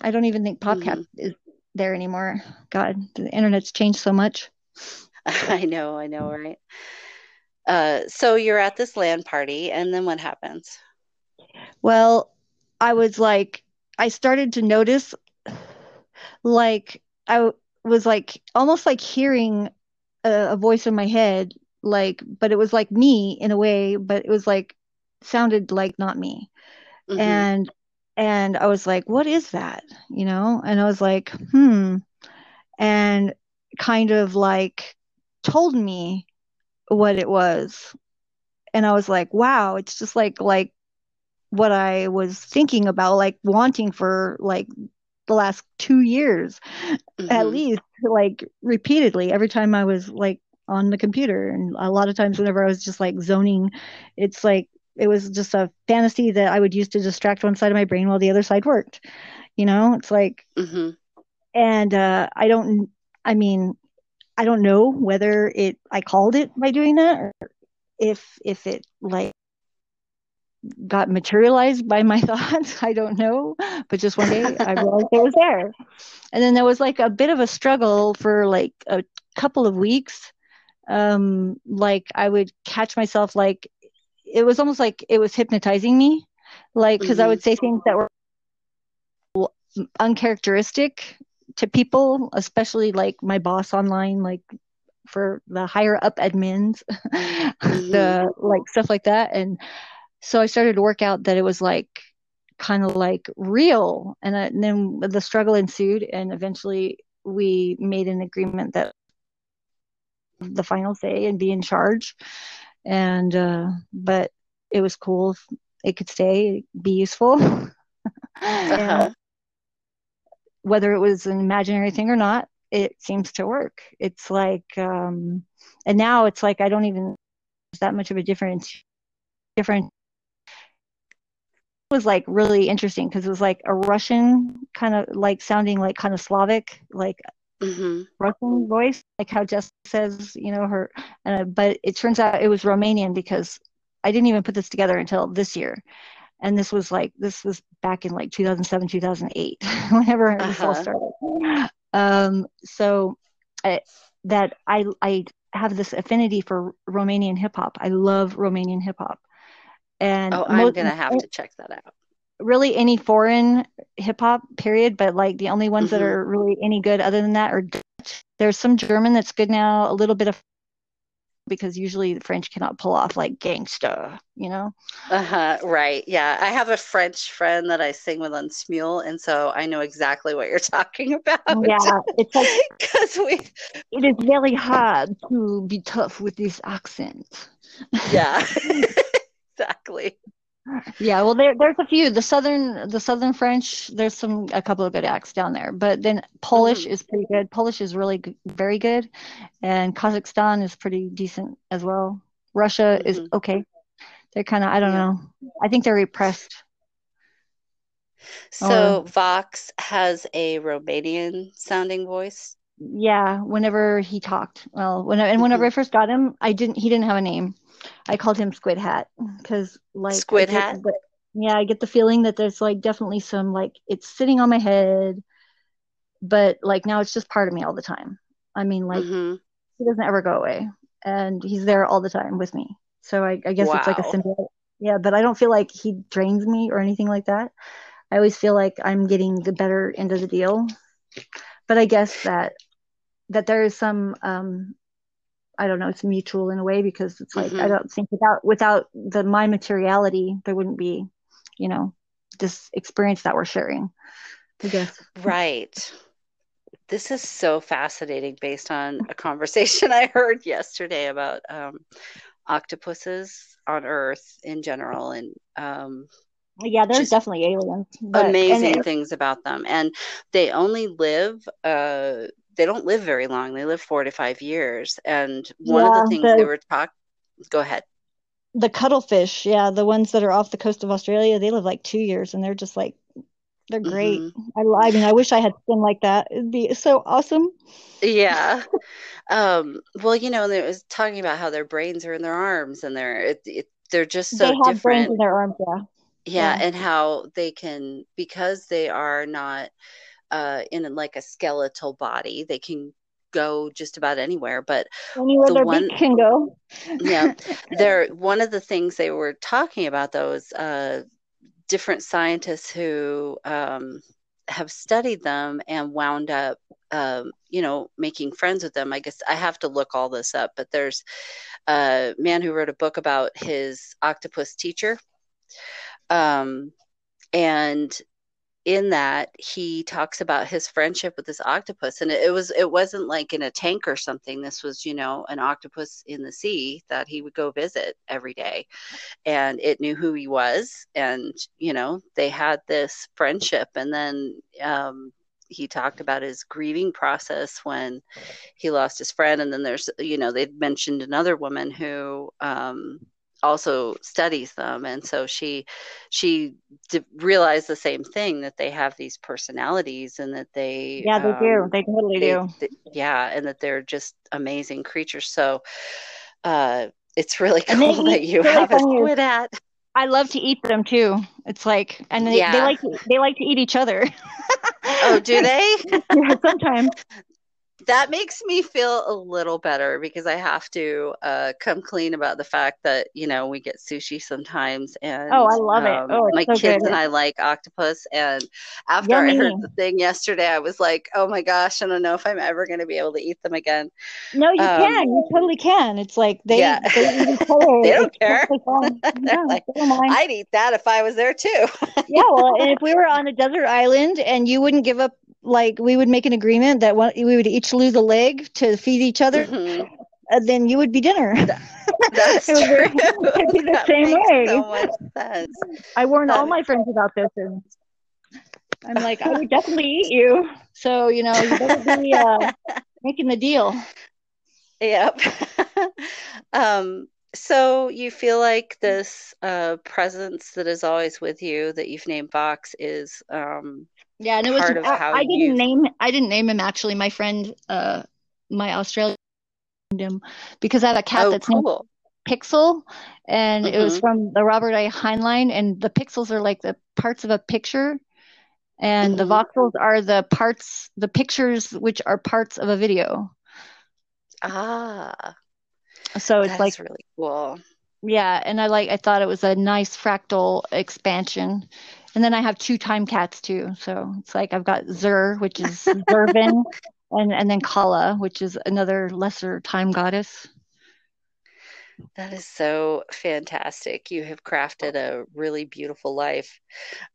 [0.00, 1.02] I don't even think PopCap Mm-hmm.
[1.16, 1.34] is
[1.74, 2.42] there anymore.
[2.70, 4.50] God, the internet's changed so much.
[5.48, 6.58] I know, I know, right?
[7.68, 10.78] Uh, so you're at this LAN party, and then what happens?
[11.82, 12.32] Well,
[12.80, 13.64] I was like,
[13.98, 15.14] I started to notice,
[16.42, 17.50] like, I
[17.84, 19.68] was like almost like hearing
[20.24, 23.96] a, a voice in my head, like, but it was like me in a way,
[23.96, 24.76] but it was like
[25.22, 26.50] sounded like not me.
[27.08, 27.20] Mhm.
[27.20, 27.70] and
[28.16, 29.84] and I was like, what is that?
[30.10, 30.62] You know?
[30.64, 31.96] And I was like, hmm.
[32.78, 33.34] And
[33.78, 34.96] kind of like
[35.44, 36.26] told me
[36.88, 37.94] what it was.
[38.74, 40.72] And I was like, wow, it's just like like
[41.50, 44.68] what I was thinking about, like wanting for like
[45.26, 46.60] the last two years
[47.30, 47.48] at Mhm.
[47.48, 51.48] least, like repeatedly every time I was like on the computer.
[51.50, 53.70] And a lot of times whenever I was just like zoning,
[54.16, 57.72] it's like it was just a fantasy that I would use to distract one side
[57.72, 59.04] of my brain while the other side worked.
[59.56, 60.96] You know, it's like, Mhm.
[61.54, 62.88] and uh, I don't,
[63.24, 63.76] I mean,
[64.38, 67.32] I don't know whether it I called it by doing that or
[67.98, 69.32] if if it like
[70.86, 72.82] got materialized by my thoughts.
[72.82, 73.56] I don't know,
[73.88, 75.72] but just one day I realized it was there.
[76.32, 79.04] And then there was like a bit of a struggle for like a
[79.36, 80.32] couple of weeks.
[80.88, 83.68] Um, like I would catch myself like
[84.24, 86.24] it was almost like it was hypnotizing me,
[86.74, 87.28] like because I Mhm.
[87.28, 88.08] would say things that were
[90.00, 91.16] uncharacteristic
[91.56, 94.42] to people, especially like my boss online, like
[95.06, 96.82] for the higher up admins,
[97.62, 99.30] the like stuff like that.
[99.32, 99.58] And
[100.20, 101.88] so I started to work out that it was like
[102.58, 104.16] kind of like real.
[104.22, 108.94] And, I, and then the struggle ensued, and eventually we made an agreement that
[110.40, 112.14] the final say and be in charge.
[112.84, 114.30] And uh, but
[114.70, 115.34] it was cool
[115.84, 117.38] it could stay, be useful.
[118.40, 119.10] Uh-huh.
[119.10, 119.14] and
[120.68, 123.82] whether it was an imaginary thing or not, it seems to work.
[123.98, 125.44] It's like, um,
[125.86, 127.16] and now it's like I don't even
[127.80, 128.82] that much of a difference.
[129.56, 129.90] Different
[131.90, 135.78] it was like really interesting because it was like a Russian kind of like sounding
[135.80, 137.18] like kind of Slavic, like
[137.60, 138.08] Mhm.
[138.20, 140.90] Russian voice, like how Jess says, you know, her.
[141.24, 143.58] Uh, but it turns out it was Romanian because
[144.04, 145.82] I didn't even put this together until this year,
[146.40, 150.82] and this was like this was back in like 2007, 2008, whenever this all Uh-huh.
[150.82, 151.70] started.
[151.92, 153.16] Um, so
[153.64, 153.80] I,
[154.24, 157.78] that I I have this affinity for Romanian hip hop.
[157.80, 159.18] I love Romanian hip hop,
[160.00, 161.94] and Oh, I'm gonna have to check that out.
[162.40, 163.66] really any foreign
[163.96, 166.04] hip hop period, but like the only ones that Mhm.
[166.04, 168.24] are really any good other than that are Dutch.
[168.38, 170.40] There's some German that's good now, a little bit of
[171.48, 174.72] because usually the French cannot pull off like gangsta, you know?
[175.10, 176.04] Uh-huh, right.
[176.06, 176.38] Yeah.
[176.40, 179.80] I have a French friend that I sing with on Smule, and so I know
[179.80, 181.40] exactly what you're talking about.
[181.66, 183.40] Yeah, it's like Because we,
[183.92, 187.48] it is very hard to be tough with this accent.
[188.12, 188.46] yeah,
[189.58, 190.18] exactly.
[190.98, 192.10] Yeah, well there there's a few.
[192.10, 195.72] The southern the southern French, there's some a couple of good acts down there.
[195.72, 196.90] But then Polish Mhm.
[196.90, 197.50] is pretty good.
[197.50, 199.08] Polish is really g- very good.
[199.62, 202.20] And Kazakhstan is pretty decent as well.
[202.54, 203.28] Russia is Mhm.
[203.32, 203.64] okay.
[204.34, 205.12] They're kind of I don't Yeah.
[205.12, 205.20] know.
[205.62, 206.64] I think they're repressed.
[208.50, 212.57] So Vox has a Romanian sounding voice.
[212.80, 214.68] Yeah, whenever he talked.
[214.72, 217.54] Well, when and whenever I first got him, I didn't he didn't have a name.
[218.08, 219.08] I called him Squid Hat
[219.38, 220.80] because like Squid Hat?
[220.82, 220.98] the-
[221.34, 224.58] yeah, I get the feeling that there's like definitely some like it's sitting on my
[224.58, 225.22] head,
[226.22, 228.18] but like now it's just part of me all the time.
[228.54, 229.40] I mean, like hmm
[229.78, 230.68] he doesn't ever go away,
[231.04, 232.68] and he's there all the time with me.
[233.02, 234.16] So I, I guess it's like a Wow.
[234.16, 234.48] symbiote.
[234.80, 237.52] Yeah, but I don't feel like he drains me or anything like that.
[238.12, 240.66] I always feel like I'm getting the better end of the deal.
[241.68, 242.54] But I guess that
[243.30, 244.74] that there is some um
[245.58, 247.60] I don't know, it's mutual in a way because it's like Mhm.
[247.60, 251.06] I don't think without without the my materiality there wouldn't be,
[251.58, 251.94] you know,
[252.38, 253.90] this experience that we're sharing.
[254.64, 254.98] I guess.
[255.16, 255.92] Right.
[256.88, 261.78] This is so fascinating based on a conversation I heard yesterday about um,
[262.46, 266.08] octopuses on Earth in general and um,
[266.62, 267.86] Yeah, there's definitely aliens.
[268.00, 269.64] But amazing things about them.
[269.66, 269.94] And
[270.32, 272.26] they only live, uh,
[272.58, 273.54] they don't live very long.
[273.54, 275.00] They live four to five years.
[275.06, 276.92] And one of the things they the were talk,
[277.50, 277.84] go ahead.
[278.54, 281.82] the cuttlefish, yeah, the ones that are off the coast of Australia, they live like
[281.82, 282.96] two years and they're just like
[283.70, 284.24] they're great.
[284.24, 286.28] hmm I, I mean, I wish I had skin like that.
[286.30, 287.50] It'd be so awesome.
[288.02, 288.62] Yeah.
[289.30, 292.84] Um, well, you know, they was talking about how their brains are in their arms
[292.84, 295.82] and they're it, it, they're just so They have brains different in their arms, yeah.
[296.24, 296.60] Yeah, Yeah.
[296.60, 299.70] and how they can, because they are not
[300.30, 302.92] uh, in like a skeletal body, they can
[303.32, 304.62] go just about anywhere.
[304.62, 306.56] But Anywhere the their one, beak can go.
[307.00, 307.34] yeah,
[307.78, 311.02] they're one of the things they were talking about those uh,
[311.68, 314.00] different scientists who um,
[314.48, 316.58] have studied them and wound up,
[316.90, 318.92] um, you know, making friends with them.
[318.92, 321.04] I guess I have to look all this up, but there's
[321.68, 324.98] a man who wrote a book about his octopus teacher.
[326.10, 326.72] Um,
[327.32, 327.96] and
[328.68, 332.70] in that he talks about his friendship with this octopus and it, it was it
[332.70, 334.42] wasn't like in a tank or something.
[334.42, 338.34] This was you know an octopus in the sea that he would go visit every
[338.34, 338.66] day.
[339.24, 343.68] And it knew who he was and you know they had this friendship.
[343.74, 345.12] And then um
[345.48, 348.02] he talked about his grieving process when
[348.56, 349.40] he lost his friend.
[349.40, 353.00] And then there's you know they'd mentioned another woman who um
[353.42, 355.64] also studies them and so she
[356.10, 356.54] she
[356.90, 361.32] d- realized the same thing that they have these personalities and that they Yeah, they
[361.32, 361.68] do.
[361.68, 362.48] um They totally they, do.
[362.60, 365.62] th yeah and that they're just amazing creatures so
[366.44, 366.86] uh
[367.16, 369.50] it's really cool that you really have a squid hat
[369.94, 371.16] I love to eat them too.
[371.46, 374.04] It's like, and they, they like to, they like to eat each other.
[375.00, 375.76] oh do they
[376.12, 376.90] Yeah, sometimes.
[377.88, 382.38] That makes me feel a little better because I have to uh, come clean about
[382.38, 386.02] the fact that you know we get sushi sometimes, and Oh, I love it.
[386.02, 386.78] um, Oh, my so good.
[386.78, 388.06] kids and I like octopus.
[388.12, 388.48] And
[388.88, 392.14] after I heard the thing yesterday, I was like, oh my gosh, I don't know
[392.14, 393.90] if I'm ever going to be able to eat them again.
[394.32, 395.08] No, you Um, can.
[395.10, 395.98] You totally can.
[395.98, 397.02] It's like they yeah, they
[397.82, 398.48] they don't care.
[398.66, 399.64] totally Yeah, like.
[400.08, 401.66] I'd eat that if I was there too.
[402.06, 405.12] Yeah, well, and if we were on a desert island and you wouldn't give up,
[405.42, 408.76] like we would make an agreement that one, we would each lose a leg to
[408.76, 409.82] feed each other, hmm
[410.32, 411.34] uh, then you would be dinner.
[412.10, 412.86] That's true.
[413.36, 414.46] it'd be the That same way.
[414.46, 415.58] so much sense.
[415.96, 417.62] I warned all my friends about this, and
[418.84, 420.48] I'm like, I would definitely eat you.
[420.72, 422.46] So, you know, you better be uh,
[423.02, 423.74] making the deal.
[424.80, 425.20] Yep.
[426.52, 432.06] Um, so you feel like this uh, presence that is always with you that you've
[432.06, 433.86] named Vox is um,
[434.18, 436.60] Yeah, and it was part of I, how I didn't name I didn't name him
[436.60, 436.94] actually.
[436.94, 438.02] My friend, uh,
[438.50, 439.16] my Australian
[439.92, 440.22] named him
[440.60, 441.66] because I have a cat Oh, that's named.
[442.28, 442.82] Pixel,
[443.26, 444.88] and it was hmm from the Robert A.
[444.90, 447.98] Heinlein, and the pixels are like the parts of a picture,
[448.80, 453.30] and the hmm voxels are the parts, the pictures which are parts of a video.
[454.42, 455.36] Ah,
[456.18, 457.58] So it's like, really cool.
[458.02, 461.68] yeah, and I like I thought it was a nice fractal expansion.
[462.14, 463.74] And then I have two time cats too.
[463.78, 466.64] So it's like I've got Zur, which is Zurvan,
[467.10, 470.48] and and then Kala, which is another lesser time goddess.
[472.16, 474.10] That is so fantastic.
[474.10, 476.60] You have crafted a really beautiful life.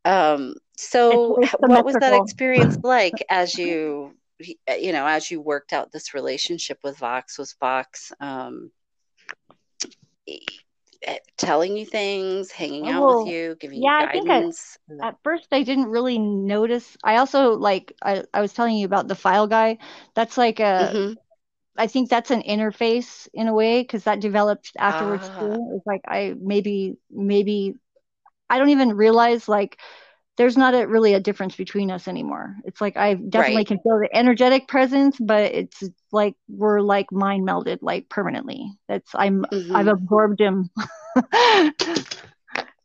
[0.04, 5.92] Um, so what was that experience like as you, you know, as you worked out
[5.92, 7.38] this relationship with Vox?
[7.38, 8.70] Was Vox um,
[11.36, 14.44] telling you things, hanging Oh, out with you, giving you yeah, I think I,
[15.00, 16.96] at first I didn't really notice.
[17.04, 19.78] I also like I, I was telling you about the file guy.
[20.14, 21.14] That's like a hmm
[21.76, 25.72] I think that's an interface in a way because that developed afterwards Ah, too.
[25.76, 27.74] It's like I maybe maybe
[28.50, 29.78] I don't even realize like
[30.36, 32.56] there's not a, really a difference between us anymore.
[32.64, 33.66] It's like I definitely right.
[33.66, 35.82] can feel the energetic presence, but it's
[36.12, 38.72] like we're like mind melded like permanently.
[38.88, 40.70] That's I'm I've hmm absorbed him.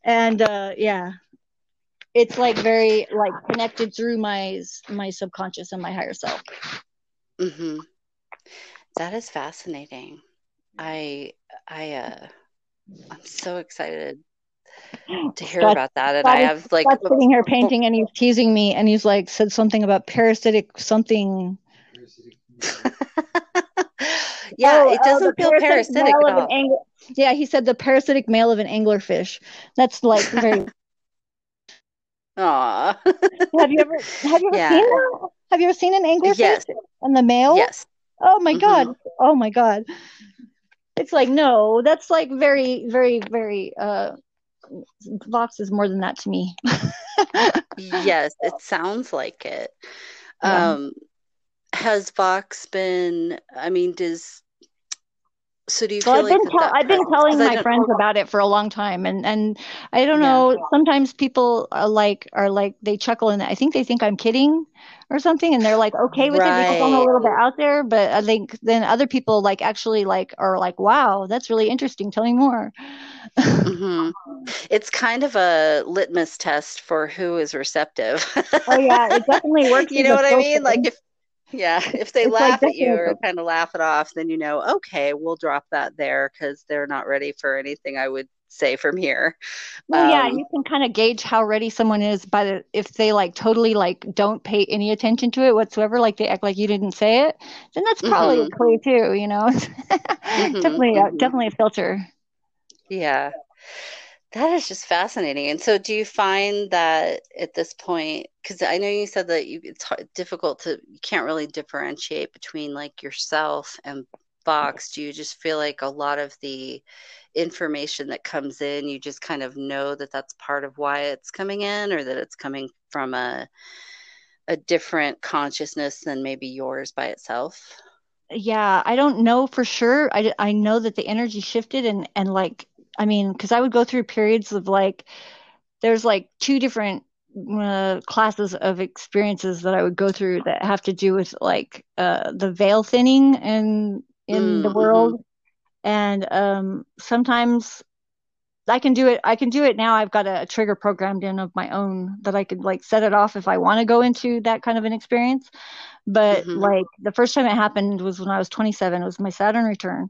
[0.03, 1.13] And uh yeah,
[2.13, 6.41] it's like very like connected through my my subconscious and my higher self.
[7.39, 7.79] Mm-hmm.
[8.97, 10.21] That is fascinating.
[10.77, 11.33] I
[11.67, 12.27] I uh
[13.11, 14.19] I'm so excited
[15.35, 16.15] to hear Scott about that.
[16.15, 19.05] And I Scott is have like sitting here painting and he's teasing me and he's
[19.05, 21.57] like said something about parasitic something
[24.57, 26.47] yeah, Oh, it oh, doesn't the feel parasitic parasitic at all.
[26.49, 26.77] angler.
[27.15, 29.39] Yeah, he said the parasitic male of an anglerfish.
[29.75, 30.67] That's like very.
[32.37, 32.99] Aw.
[33.59, 34.69] have you ever have you ever Yeah.
[34.69, 35.29] seen that?
[35.51, 36.65] Have you ever seen an anglerfish Yes.
[37.01, 37.55] and the male?
[37.55, 37.85] Yes.
[38.21, 38.55] Oh my Mhm.
[38.55, 38.95] God.
[39.19, 39.83] Oh my God.
[40.95, 43.73] It's like no, that's like very, very, very.
[43.79, 44.11] Uh,
[45.27, 46.55] Vox is more than that to me.
[47.77, 49.71] Yes, it sounds like it.
[50.43, 50.71] Yeah.
[50.71, 50.91] Um,
[51.73, 54.41] has Vox been, I mean, does,
[55.69, 58.29] so do you Well, I've like been that I've been telling my friends about it
[58.29, 59.57] for a long time, and and
[59.93, 60.21] I don't yeah.
[60.21, 60.57] know.
[60.69, 64.65] Sometimes people are like are like they chuckle and I think they think I'm kidding
[65.09, 67.83] or something, and they're like okay with it because I'm a little bit out there.
[67.83, 72.11] But I think then other people like actually like are like, wow, that's really interesting.
[72.11, 72.71] Tell me more.
[73.63, 74.11] hmm
[74.69, 78.25] It's kind of a litmus test for who is receptive.
[78.67, 80.63] Oh yeah, it definitely works You know what I mean?
[80.63, 80.95] Like if,
[81.51, 84.29] yeah, if they It's like laugh at you or kind of laugh it off, then
[84.29, 88.27] you know, okay, we'll drop that there because they're not ready for anything I would
[88.49, 89.37] say from here.
[89.87, 92.89] Well, yeah, Um, you can kind of gauge how ready someone is by the if
[92.93, 96.57] they like totally like don't pay any attention to it whatsoever, like they act like
[96.57, 97.35] you didn't say it,
[97.75, 99.49] then that's probably mhm, a clue too, you know.
[100.37, 101.17] mhm, Definitely, mhm.
[101.17, 102.05] definitely a filter.
[102.89, 103.31] Yeah.
[104.33, 105.49] That is just fascinating.
[105.49, 109.47] And so, do you find that at this point, because I know you said that
[109.47, 114.05] you, it's hard, difficult to, you can't really differentiate between like yourself and
[114.45, 114.91] Vox.
[114.91, 116.81] Do you just feel like a lot of the
[117.33, 121.31] information that comes in, you just kind of know that that's part of why it's
[121.31, 123.47] coming in, or that it's coming from a
[124.47, 127.81] a different consciousness than maybe yours by itself?
[128.31, 130.09] Yeah, I don't know for sure.
[130.13, 132.67] I, I know that the energy shifted and and like
[132.99, 135.05] I mean, because I would go through periods of like
[135.81, 137.03] there's like two different
[137.59, 141.85] uh, classes of experiences that I would go through that have to do with like
[141.97, 145.23] uh, the veil thinning in in the Mm, mhm, world,
[145.83, 147.83] and um, sometimes
[148.67, 149.19] I can do it.
[149.23, 149.95] I can do it now.
[149.95, 153.13] I've got a, trigger programmed in of my own that I could like set it
[153.13, 155.49] off if I want to go into that kind of an experience.
[156.07, 159.01] But mhm, like the first time it happened was when I was 27.
[159.01, 160.09] It was my Saturn return.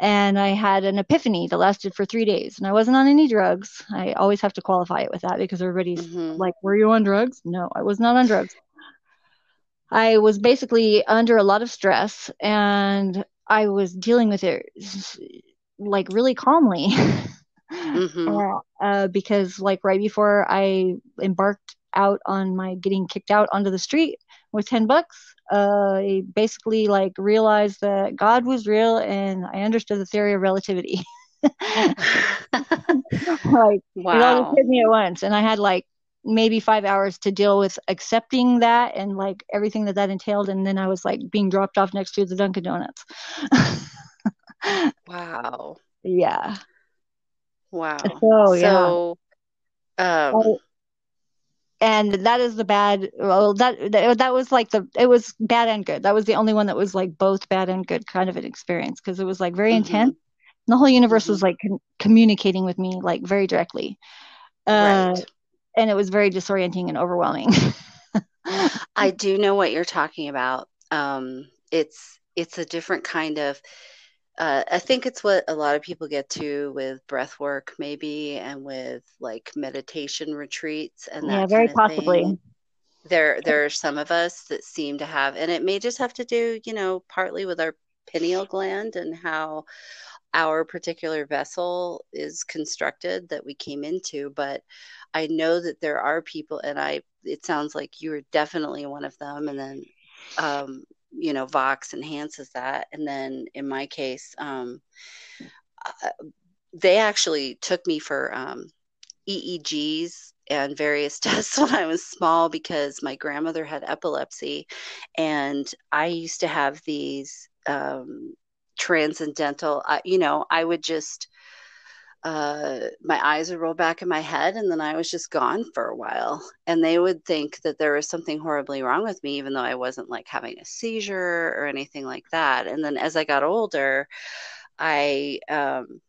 [0.00, 2.58] And I had an epiphany that lasted for three days.
[2.58, 3.84] And I wasn't on any drugs.
[3.92, 7.04] I always have to qualify it with that because everybody's mhm, like, Were you on
[7.04, 7.40] drugs?
[7.44, 8.54] No, I was not on drugs.
[9.90, 14.66] I was basically under a lot of stress and I was dealing with it
[15.78, 16.88] like really calmly.
[17.94, 18.26] mhm.
[18.26, 23.70] uh, uh, because like right before I embarked out on my getting kicked out onto
[23.70, 24.18] the street
[24.52, 29.98] with 10 bucks, uh, I basically like realized that God was real and I understood
[30.00, 31.02] the theory of relativity.
[33.44, 33.80] like
[34.12, 35.86] it all hit me at once, and I had like
[36.24, 40.66] maybe five hours to deal with accepting that and like everything that that entailed, and
[40.66, 43.04] then I was like being dropped off next to the Dunkin' Donuts.
[45.06, 45.76] Wow.
[46.02, 46.56] yeah.
[47.70, 48.20] Wow.
[48.20, 48.98] So yeah.
[49.98, 50.58] Um, Oh,
[51.86, 55.68] and that is the bad well that that, that was like the it was bad
[55.70, 58.30] and good that was the only one that was like both bad and good kind
[58.30, 60.16] of an experience because it was like very mhm, intense
[60.68, 61.44] the whole universe was mhm.
[61.44, 63.98] like con- communicating with me like very directly
[64.66, 65.24] uh Right.
[65.76, 67.50] and it was very disorienting and overwhelming
[68.96, 70.68] I do know what you're talking about.
[70.90, 73.60] Um, it's it's a different kind of
[74.38, 78.36] uh, I think it's what a lot of people get to with breath work, maybe,
[78.38, 82.38] and with like meditation retreats and yeah very possibly thing.
[83.08, 86.12] There, there are some of us that seem to have, and it may just have
[86.14, 87.74] to do, you know, partly with our
[88.12, 89.64] pineal gland and how
[90.34, 94.30] our particular vessel is constructed that we came into.
[94.30, 94.62] But
[95.14, 99.04] I know that there are people, and I, it sounds like you are definitely one
[99.04, 99.48] of them.
[99.48, 99.84] And then,
[100.38, 100.84] um,
[101.18, 102.88] you know, Vox enhances that.
[102.92, 104.80] And then in my case, um,
[105.84, 106.10] uh,
[106.72, 108.68] they actually took me for um,
[109.28, 114.66] EEGs and various tests when I was small because my grandmother had epilepsy.
[115.16, 118.34] And I used to have these um,
[118.78, 121.28] transcendental, uh, you know, I would just,
[122.24, 125.64] uh, my eyes would roll back in my head and then I was just gone
[125.74, 126.42] for a while.
[126.66, 129.76] And they would think that there was something horribly wrong with me, even though I
[129.76, 132.66] wasn't like having a seizure or anything like that.
[132.66, 134.08] And then as I got older,
[134.78, 136.00] I um,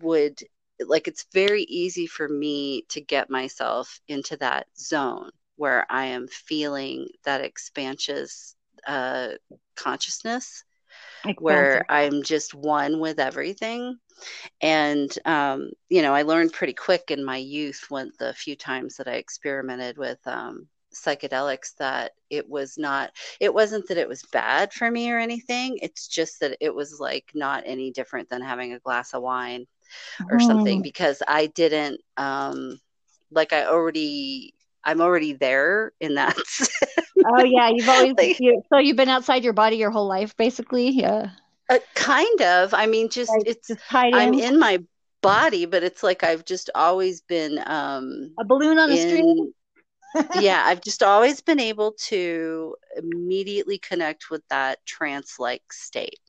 [0.00, 0.40] would
[0.80, 6.26] like it's very easy for me to get myself into that zone where I am
[6.28, 8.28] feeling that expansive
[8.86, 9.30] uh,
[9.76, 10.64] consciousness
[11.38, 13.98] where I'm just one with everything.
[14.60, 18.96] And, um, you know, I learned pretty quick in my youth when the few times
[18.96, 23.10] that I experimented with um, psychedelics that it was not
[23.40, 27.00] it wasn't that it was bad for me or anything it's just that it was
[27.00, 29.66] like not any different than having a glass of wine
[30.28, 30.42] or Mm.
[30.46, 32.78] something because i didn't um
[33.30, 34.52] like i already
[34.84, 36.36] i'm already there in that
[37.24, 40.36] Oh yeah, you've always Like- you, so you've been outside your body your whole life,
[40.36, 40.90] basically.
[40.90, 41.30] Yeah,
[41.72, 43.80] uh, kind of i mean just Like, it's just
[44.12, 44.40] i'm in.
[44.40, 44.78] in my
[45.22, 49.52] body but it's like i've just always been um a balloon on a string.
[50.34, 56.20] yeah i've just always been able to immediately connect with that trance like state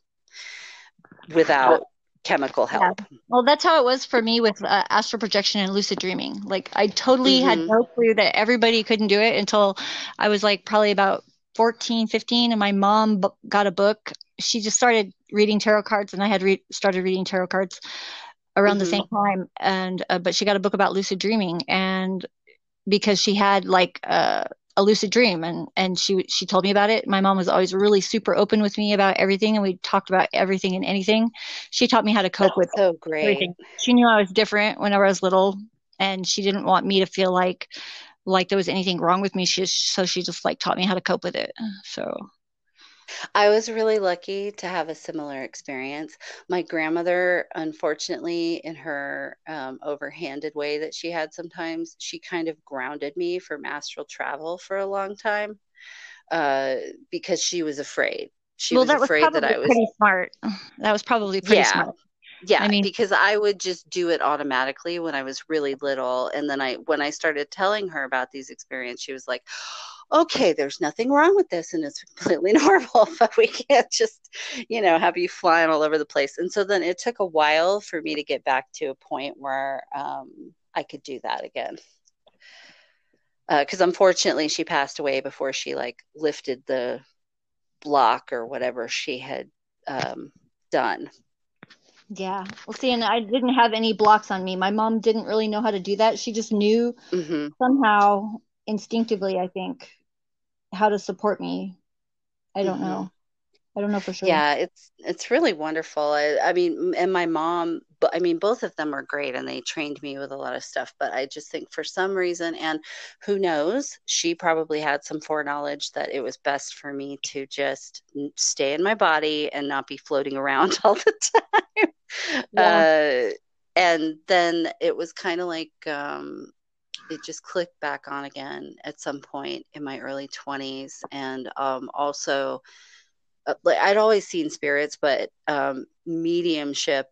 [1.34, 1.82] without
[2.24, 6.00] chemical help Well, that's how it was for me with uh, astral projection and lucid
[6.00, 6.41] dreaming.
[6.44, 7.68] Like I totally had Mhm.
[7.68, 9.78] no clue that everybody couldn't do it until
[10.20, 11.24] I was like probably about
[11.56, 14.12] 14, 15 and my mom bu- got a book.
[14.46, 17.80] She just started reading tarot cards and I had re- started reading tarot cards
[18.56, 18.89] around the Mhm.
[18.89, 22.26] same time and uh, but she got a book about lucid dreaming and
[22.88, 24.44] because she had like uh,
[24.78, 27.08] a lucid dream and and she she told me about it.
[27.08, 30.30] My mom was always really super open with me about everything and we talked about
[30.34, 31.32] everything and anything.
[31.72, 33.56] She taught me how to cope with so great everything.
[33.78, 35.58] She knew I was different whenever I was little,
[36.00, 37.68] and she didn't want me to feel like
[38.26, 39.46] like there was anything wrong with me.
[39.46, 41.52] She just, so she just like taught me how to cope with it.
[41.84, 42.04] So
[43.36, 46.18] I was really lucky to have a similar experience.
[46.49, 52.64] My grandmother, unfortunately, in her um, overhanded way that she had sometimes, she kind of
[52.66, 55.60] grounded me from astral travel for a long time
[56.32, 56.76] uh,
[57.12, 58.32] because she was afraid.
[58.58, 59.66] She well, was that was afraid that I was.
[59.66, 60.32] pretty smart.
[60.80, 61.64] That was probably pretty Yeah.
[61.64, 61.95] smart.
[62.45, 66.30] Yeah, I mean- because I would just do it automatically when I was really little.
[66.30, 69.43] And then I, when I started telling her about these experiences, she was like,
[70.14, 74.30] okay, there's nothing wrong with this and it's completely normal, but we can't just,
[74.70, 76.38] you know, have you flying all over the place.
[76.38, 79.36] And so then it took a while for me to get back to a point
[79.38, 81.78] where um, I could do that again.
[83.49, 87.01] Because unfortunately, she passed away before she like lifted the
[87.82, 89.49] block or whatever she had
[89.88, 90.32] um,
[90.72, 91.09] done.
[92.09, 92.45] Yeah.
[92.66, 94.55] Well, see, and I didn't have any blocks on me.
[94.55, 96.20] My mom didn't really know how to do that.
[96.20, 99.89] She just knew hmm somehow instinctively, I think,
[100.74, 101.78] how to support me.
[102.55, 102.82] I don't Mhm.
[102.82, 103.11] know.
[103.76, 104.43] I don't know for sure.
[104.43, 106.03] Yeah, it's it's really wonderful.
[106.13, 109.47] I, I mean, and my mom, but I mean, both of them are great, and
[109.47, 110.93] they trained me with a lot of stuff.
[110.99, 112.80] But I just think for some reason, and
[113.26, 118.03] who knows, she probably had some foreknowledge that it was best for me to just
[118.38, 121.89] stay in my body and not be floating around all the time.
[122.51, 122.84] Yeah.
[122.84, 123.30] Uh,
[123.76, 126.51] and then it was kind of like um,
[127.10, 131.89] it just clicked back on again at some point in my early 20s, and um,
[131.93, 132.62] also
[133.45, 137.08] uh, like I'd always seen spirits, but um, mediumship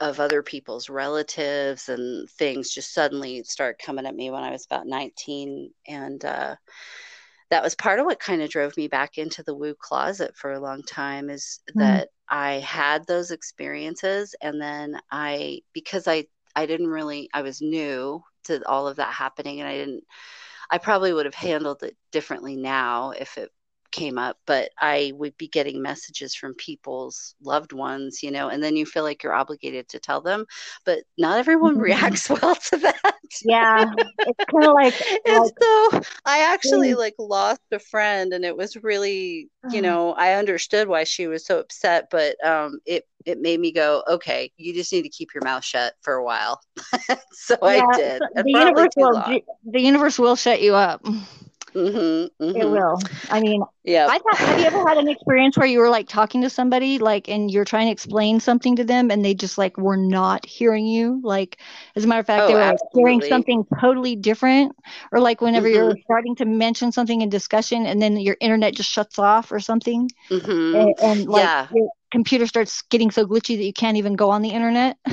[0.00, 4.64] of other people's relatives and things just suddenly started coming at me when I was
[4.66, 5.70] about 19.
[5.88, 6.56] And uh,
[7.50, 10.52] that was part of what kind of drove me back into the woo closet for
[10.52, 11.78] a long time is Hmm.
[11.78, 14.34] that I had those experiences.
[14.40, 16.26] And then I, because I,
[16.56, 20.04] I didn't really, I was new to all of that happening and I didn't,
[20.70, 23.50] I probably would have handled it differently now if it
[23.92, 28.62] came up, but I would be getting messages from people's loved ones, you know, and
[28.62, 30.46] then you feel like you're obligated to tell them,
[30.86, 31.78] but not everyone Mhm.
[31.78, 33.14] reacts well to that.
[33.42, 33.84] Yeah.
[34.24, 34.94] It's kind of like,
[35.26, 36.96] And like so I actually Mm.
[36.96, 39.82] like lost a friend and it was really, you Oh.
[39.82, 44.02] know, I understood why she was so upset, but um it it made me go,
[44.08, 46.60] okay, you just need to keep your mouth shut for a while.
[47.32, 48.24] so I did.
[48.34, 49.22] the universe will
[49.64, 51.04] the universe will shut you up.
[51.74, 52.68] Mhm, It mhm.
[52.68, 53.02] will.
[53.30, 54.08] I mean, Yeah.
[54.08, 56.98] I've had, have you ever had an experience where you were like talking to somebody,
[56.98, 60.44] like, and you're trying to explain something to them, and they just like were not
[60.44, 61.20] hearing you?
[61.22, 61.58] Like,
[61.96, 64.74] as a matter of fact, Oh, they were like hearing something totally different,
[65.12, 66.02] or like whenever you're Mhm.
[66.04, 70.10] starting to mention something in discussion, and then your internet just shuts off or something,
[70.30, 70.72] Mhm.
[70.72, 71.68] and, and like Yeah.
[72.12, 74.98] Computer starts getting so glitchy that you can't even go on the internet.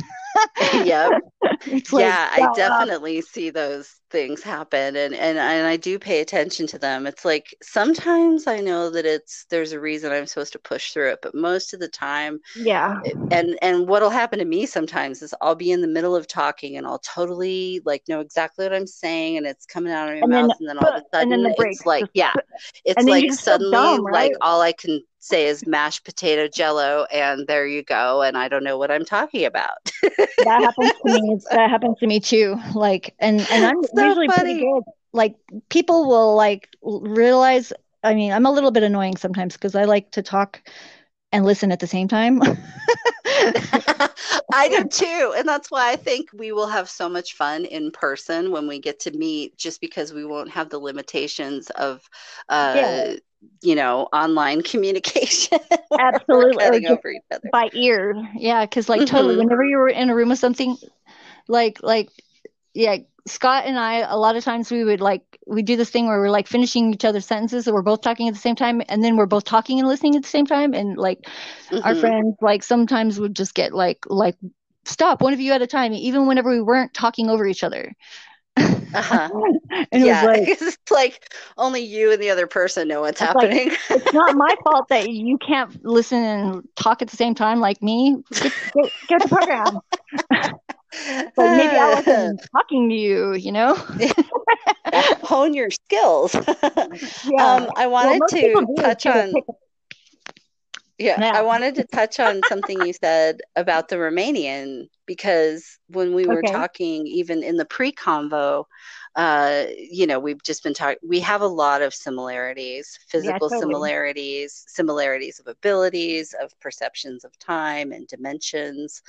[0.71, 1.13] Yep.
[1.91, 2.87] Like, yeah, I shut up.
[2.87, 7.07] definitely see those things happen and, and and I do pay attention to them.
[7.07, 11.11] It's like sometimes I know that it's there's a reason I'm supposed to push through
[11.11, 13.01] it, but most of the time Yeah.
[13.05, 16.27] Eh, and and what'll happen to me sometimes is I'll be in the middle of
[16.27, 20.15] talking and I'll totally like know exactly what I'm saying and it's coming out of
[20.15, 22.33] my And then mouth and then all of a sudden the it's like yeah
[22.85, 27.47] it's then like suddenly dumb, like all I can say is mashed potato jello and
[27.47, 29.91] there you go and I don't know what I'm talking about.
[30.43, 31.39] that happens to me.
[31.51, 32.57] That happens to me too.
[32.74, 34.84] Like, and and I'm So usually pretty good.
[35.13, 35.36] Like,
[35.70, 37.74] people will like realize.
[38.03, 40.61] I mean, I'm a little bit annoying sometimes because I like to talk
[41.32, 42.41] and listen at the same time.
[44.53, 45.34] I do too.
[45.38, 48.80] And that's why I think we will have so much fun in person when we
[48.80, 52.01] get to meet, just because we won't have the limitations of,
[52.49, 53.13] uh, yeah.
[53.61, 55.59] you know, online communication.
[55.99, 56.88] Absolutely.
[56.88, 57.49] over each other.
[57.51, 58.15] By ear.
[58.36, 58.65] Yeah.
[58.65, 59.15] Cause like mm-hmm.
[59.15, 60.77] totally, whenever you were in a room with something,
[61.47, 62.09] like, like,
[62.73, 66.07] yeah, Scott and I, a lot of times we would like, we do this thing
[66.07, 68.81] where we're like finishing each other's sentences and we're both talking at the same time.
[68.87, 70.73] And then we're both talking and listening at the same time.
[70.73, 71.21] And like
[71.69, 71.79] mm-hmm.
[71.83, 74.35] our friends, like sometimes would just get like, like,
[74.85, 77.93] stop one of you at a time, even whenever we weren't talking over each other.
[78.57, 79.29] Uh-huh.
[79.91, 83.69] and yeah, like, it's like only you and the other person know what's happening.
[83.69, 87.59] Like, it's not my fault that you can't listen and talk at the same time
[87.59, 88.17] like me.
[88.31, 90.59] Get, get, get the program.
[91.35, 93.75] but maybe I wasn't talking to you, you know?
[95.23, 96.33] Hone your skills.
[96.33, 97.45] yeah.
[97.45, 99.33] Um, I wanted well, to touch on.
[100.97, 106.13] Yeah, yeah, I wanted to touch on something you said about the Romanian because when
[106.13, 106.51] we were okay.
[106.51, 108.65] talking, even in the pre convo,
[109.15, 113.39] uh, you know, we've just been talking, we have a lot of similarities, physical yeah,
[113.39, 113.59] totally.
[113.59, 119.01] similarities, similarities of abilities, of perceptions of time and dimensions.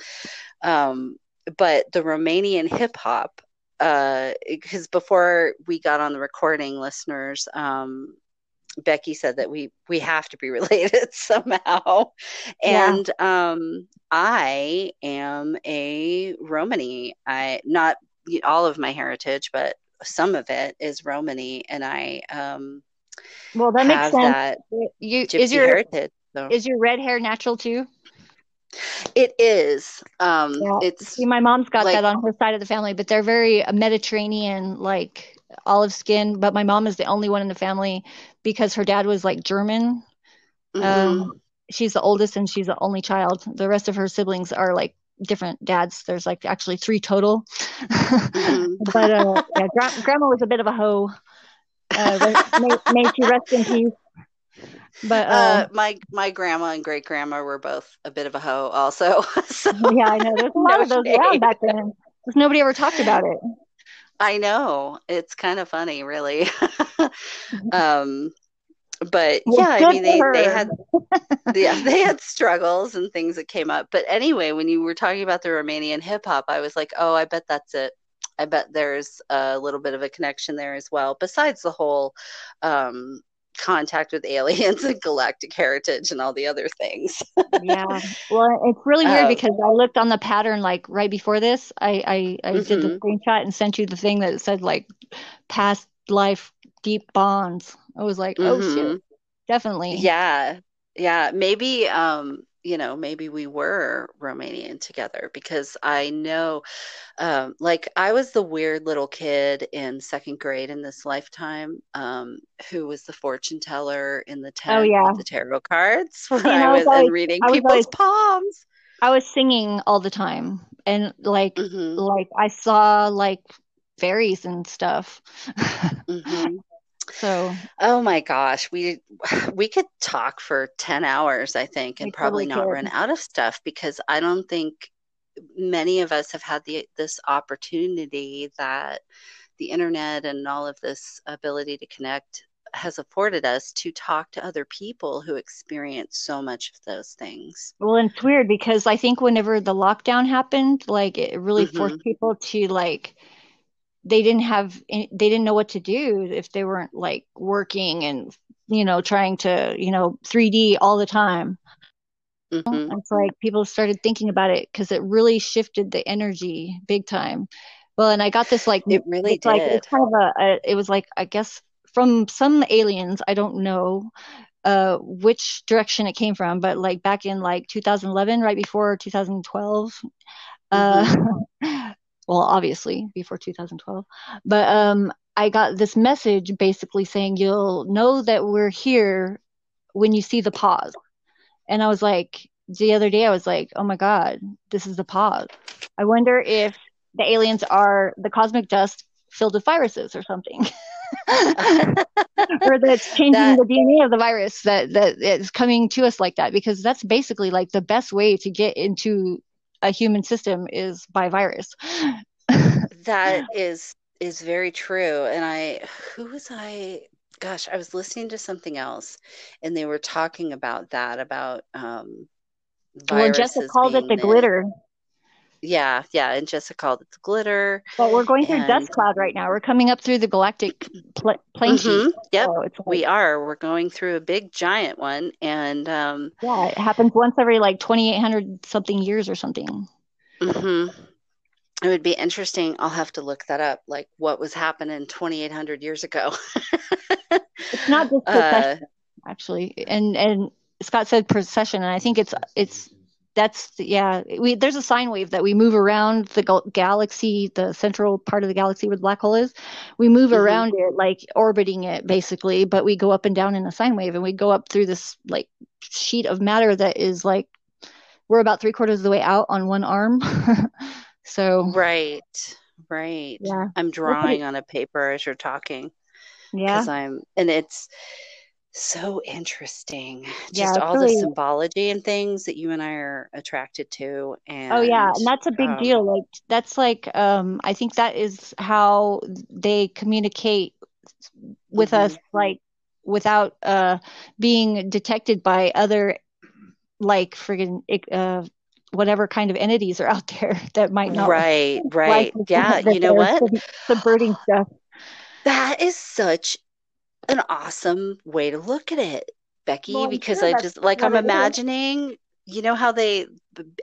[0.63, 1.17] Um,
[1.57, 3.41] but the Romanian hip hop,
[3.79, 8.15] because uh, before we got on the recording, listeners, um,
[8.77, 12.11] Becky said that we we have to be related somehow,
[12.63, 13.51] and yeah.
[13.51, 17.15] um, I am a Romani.
[17.25, 17.97] I not
[18.43, 22.83] all of my heritage, but some of it is Romani, and I um,
[23.55, 24.13] well that makes sense.
[24.13, 24.59] That
[24.99, 26.11] you is your heritage.
[26.33, 26.47] So.
[26.49, 27.87] Is your red hair natural too?
[29.15, 30.03] It is.
[30.19, 30.79] Um, yeah.
[30.81, 33.23] It's See, my mom's got like, that on her side of the family, but they're
[33.23, 36.39] very Mediterranean, like olive skin.
[36.39, 38.03] But my mom is the only one in the family
[38.43, 40.03] because her dad was like German.
[40.75, 40.83] Mm-hmm.
[40.83, 43.43] Um, she's the oldest and she's the only child.
[43.45, 46.03] The rest of her siblings are like different dads.
[46.03, 47.43] There's like actually three total.
[47.81, 48.75] Mm-hmm.
[48.93, 51.09] but uh, yeah, gra- grandma was a bit of a hoe.
[51.93, 53.93] Uh, may, may she rest in peace.
[55.03, 58.39] But uh, uh, my my grandma and great grandma were both a bit of a
[58.39, 59.21] hoe, also.
[59.47, 60.33] so, yeah, I know.
[60.35, 61.19] There's a lot no of those shade.
[61.19, 61.93] around back then.
[62.25, 63.37] Because nobody ever talked about it.
[64.19, 64.99] I know.
[65.09, 66.47] It's kind of funny, really.
[67.73, 68.31] um,
[69.09, 70.69] but well, yeah, I mean, they, they had
[71.55, 73.87] yeah they had struggles and things that came up.
[73.91, 77.15] But anyway, when you were talking about the Romanian hip hop, I was like, oh,
[77.15, 77.93] I bet that's it.
[78.37, 81.17] I bet there's a little bit of a connection there as well.
[81.19, 82.13] Besides the whole
[82.61, 83.21] um,
[83.57, 87.21] contact with aliens and galactic heritage and all the other things.
[87.61, 87.85] yeah.
[88.29, 91.71] Well, it's really weird um, because I looked on the pattern like right before this.
[91.79, 92.63] I I, I mm-hmm.
[92.63, 92.97] did the mm-hmm.
[92.97, 94.87] screenshot and sent you the thing that said like
[95.47, 96.51] past life
[96.83, 97.75] deep bonds.
[97.97, 98.75] I was like, oh mm-hmm.
[98.75, 99.01] shit.
[99.47, 99.95] Definitely.
[99.95, 100.59] Yeah.
[100.95, 101.31] Yeah.
[101.33, 106.61] Maybe um you know, maybe we were Romanian together because I know,
[107.17, 112.39] um, like, I was the weird little kid in second grade in this lifetime um,
[112.69, 115.09] who was the fortune teller in the tent oh, yeah.
[115.09, 118.65] with the tarot cards when I, I was, always, and reading I people's always, palms.
[119.01, 121.97] I was singing all the time, and like, mm-hmm.
[121.97, 123.41] like I saw like
[123.97, 125.21] fairies and stuff.
[125.47, 126.57] mm-hmm.
[127.13, 128.99] So, oh my gosh, we
[129.53, 133.61] we could talk for 10 hours I think and probably not run out of stuff
[133.63, 134.89] because I don't think
[135.55, 139.01] many of us have had the this opportunity that
[139.57, 144.45] the internet and all of this ability to connect has afforded us to talk to
[144.45, 147.73] other people who experience so much of those things.
[147.79, 151.77] Well, and it's weird because I think whenever the lockdown happened, like it really mm-hmm.
[151.77, 153.15] forced people to like
[154.03, 158.35] they didn't have they didn't know what to do if they weren't like working and
[158.67, 161.57] you know trying to you know 3d all the time
[162.51, 162.91] mm-hmm.
[162.97, 167.47] it's like people started thinking about it because it really shifted the energy big time
[167.97, 169.49] well and i got this like it really it's did.
[169.49, 171.61] like it's kind of a, a it was like i guess
[171.93, 174.09] from some aliens i don't know
[174.63, 180.01] uh which direction it came from but like back in like 2011 right before 2012
[180.71, 181.91] uh, mm-hmm.
[182.27, 184.05] well, obviously before 2012.
[184.45, 189.39] But um, I got this message basically saying you'll know that we're here
[189.93, 190.93] when you see the pause.
[191.67, 194.97] And I was like, the other day, I was like, oh my God, this is
[194.97, 195.47] the pause.
[195.97, 196.77] I wonder if
[197.15, 200.65] the aliens are the cosmic dust filled with viruses or something.
[201.27, 206.19] or that's changing that, the DNA of the virus that that is coming to us
[206.19, 209.41] like that because that's basically like the best way to get into
[209.81, 211.73] a human system is by virus.
[213.05, 215.25] that is is very true.
[215.25, 215.81] And I
[216.15, 217.01] who was I
[217.39, 219.17] gosh, I was listening to something else
[219.63, 222.27] and they were talking about that, about um
[222.95, 223.11] viruses.
[223.11, 224.65] Well, Jessica called it the glitter.
[225.61, 227.83] Yeah, yeah, and Jessica called it the glitter.
[227.97, 229.47] But we're going through And- dust cloud right now.
[229.49, 232.07] We're coming up through the galactic pl- plane sheet.
[232.07, 233.45] Mhm, Yep, So like, we are.
[233.45, 237.79] We're going through a big giant one, and um, yeah, it happens once every like
[237.79, 239.87] 2,800 something years or something.
[240.41, 240.87] hmm
[241.83, 242.75] It would be interesting.
[242.79, 243.81] I'll have to look that up.
[243.87, 246.33] Like what was happening 2,800 years ago.
[247.73, 248.75] It's not just Uh,
[249.27, 249.73] actually.
[249.87, 250.49] And and
[250.81, 252.89] Scott said precession, and I think it's it's
[253.35, 254.23] that's yeah.
[254.39, 258.43] We there's a sine wave that we move around the gal- galaxy, the central part
[258.43, 259.53] of the galaxy where the black hole is.
[259.97, 260.37] We move Mhm.
[260.37, 262.65] around it, like orbiting it, basically.
[262.65, 264.85] But we go up and down in a sine wave, and we go up through
[264.87, 265.47] this like
[265.81, 267.47] sheet of matter that is like
[268.27, 270.21] we're about three quarters of the way out on one arm.
[271.23, 272.21] so right,
[272.89, 273.37] right.
[273.39, 275.91] yeah, I'm drawing on a paper as you're talking
[276.53, 276.65] yeah.
[276.65, 277.89] because I'm, and it's
[278.73, 280.25] so interesting.
[280.51, 284.37] Yeah, Just all the symbology and things that you and I are attracted to.
[284.47, 286.03] And Oh yeah, and that's a big um, deal.
[286.05, 290.73] Like that's like um I think that is how they communicate
[291.71, 291.93] with Mhm.
[291.93, 292.59] us like
[293.05, 293.97] without uh
[294.39, 296.17] being detected by other
[296.99, 298.45] like friggin' uh
[298.93, 302.33] whatever kind of entities are out there that might not Right, right.
[302.47, 303.43] Yeah, you know what?
[303.43, 304.67] sub- subverting stuff.
[305.43, 306.57] That is such
[307.29, 309.31] an awesome way to look at it,
[309.65, 311.55] Becky, Well, because sure I just like I'm what it is.
[311.55, 313.27] imagining, you know how they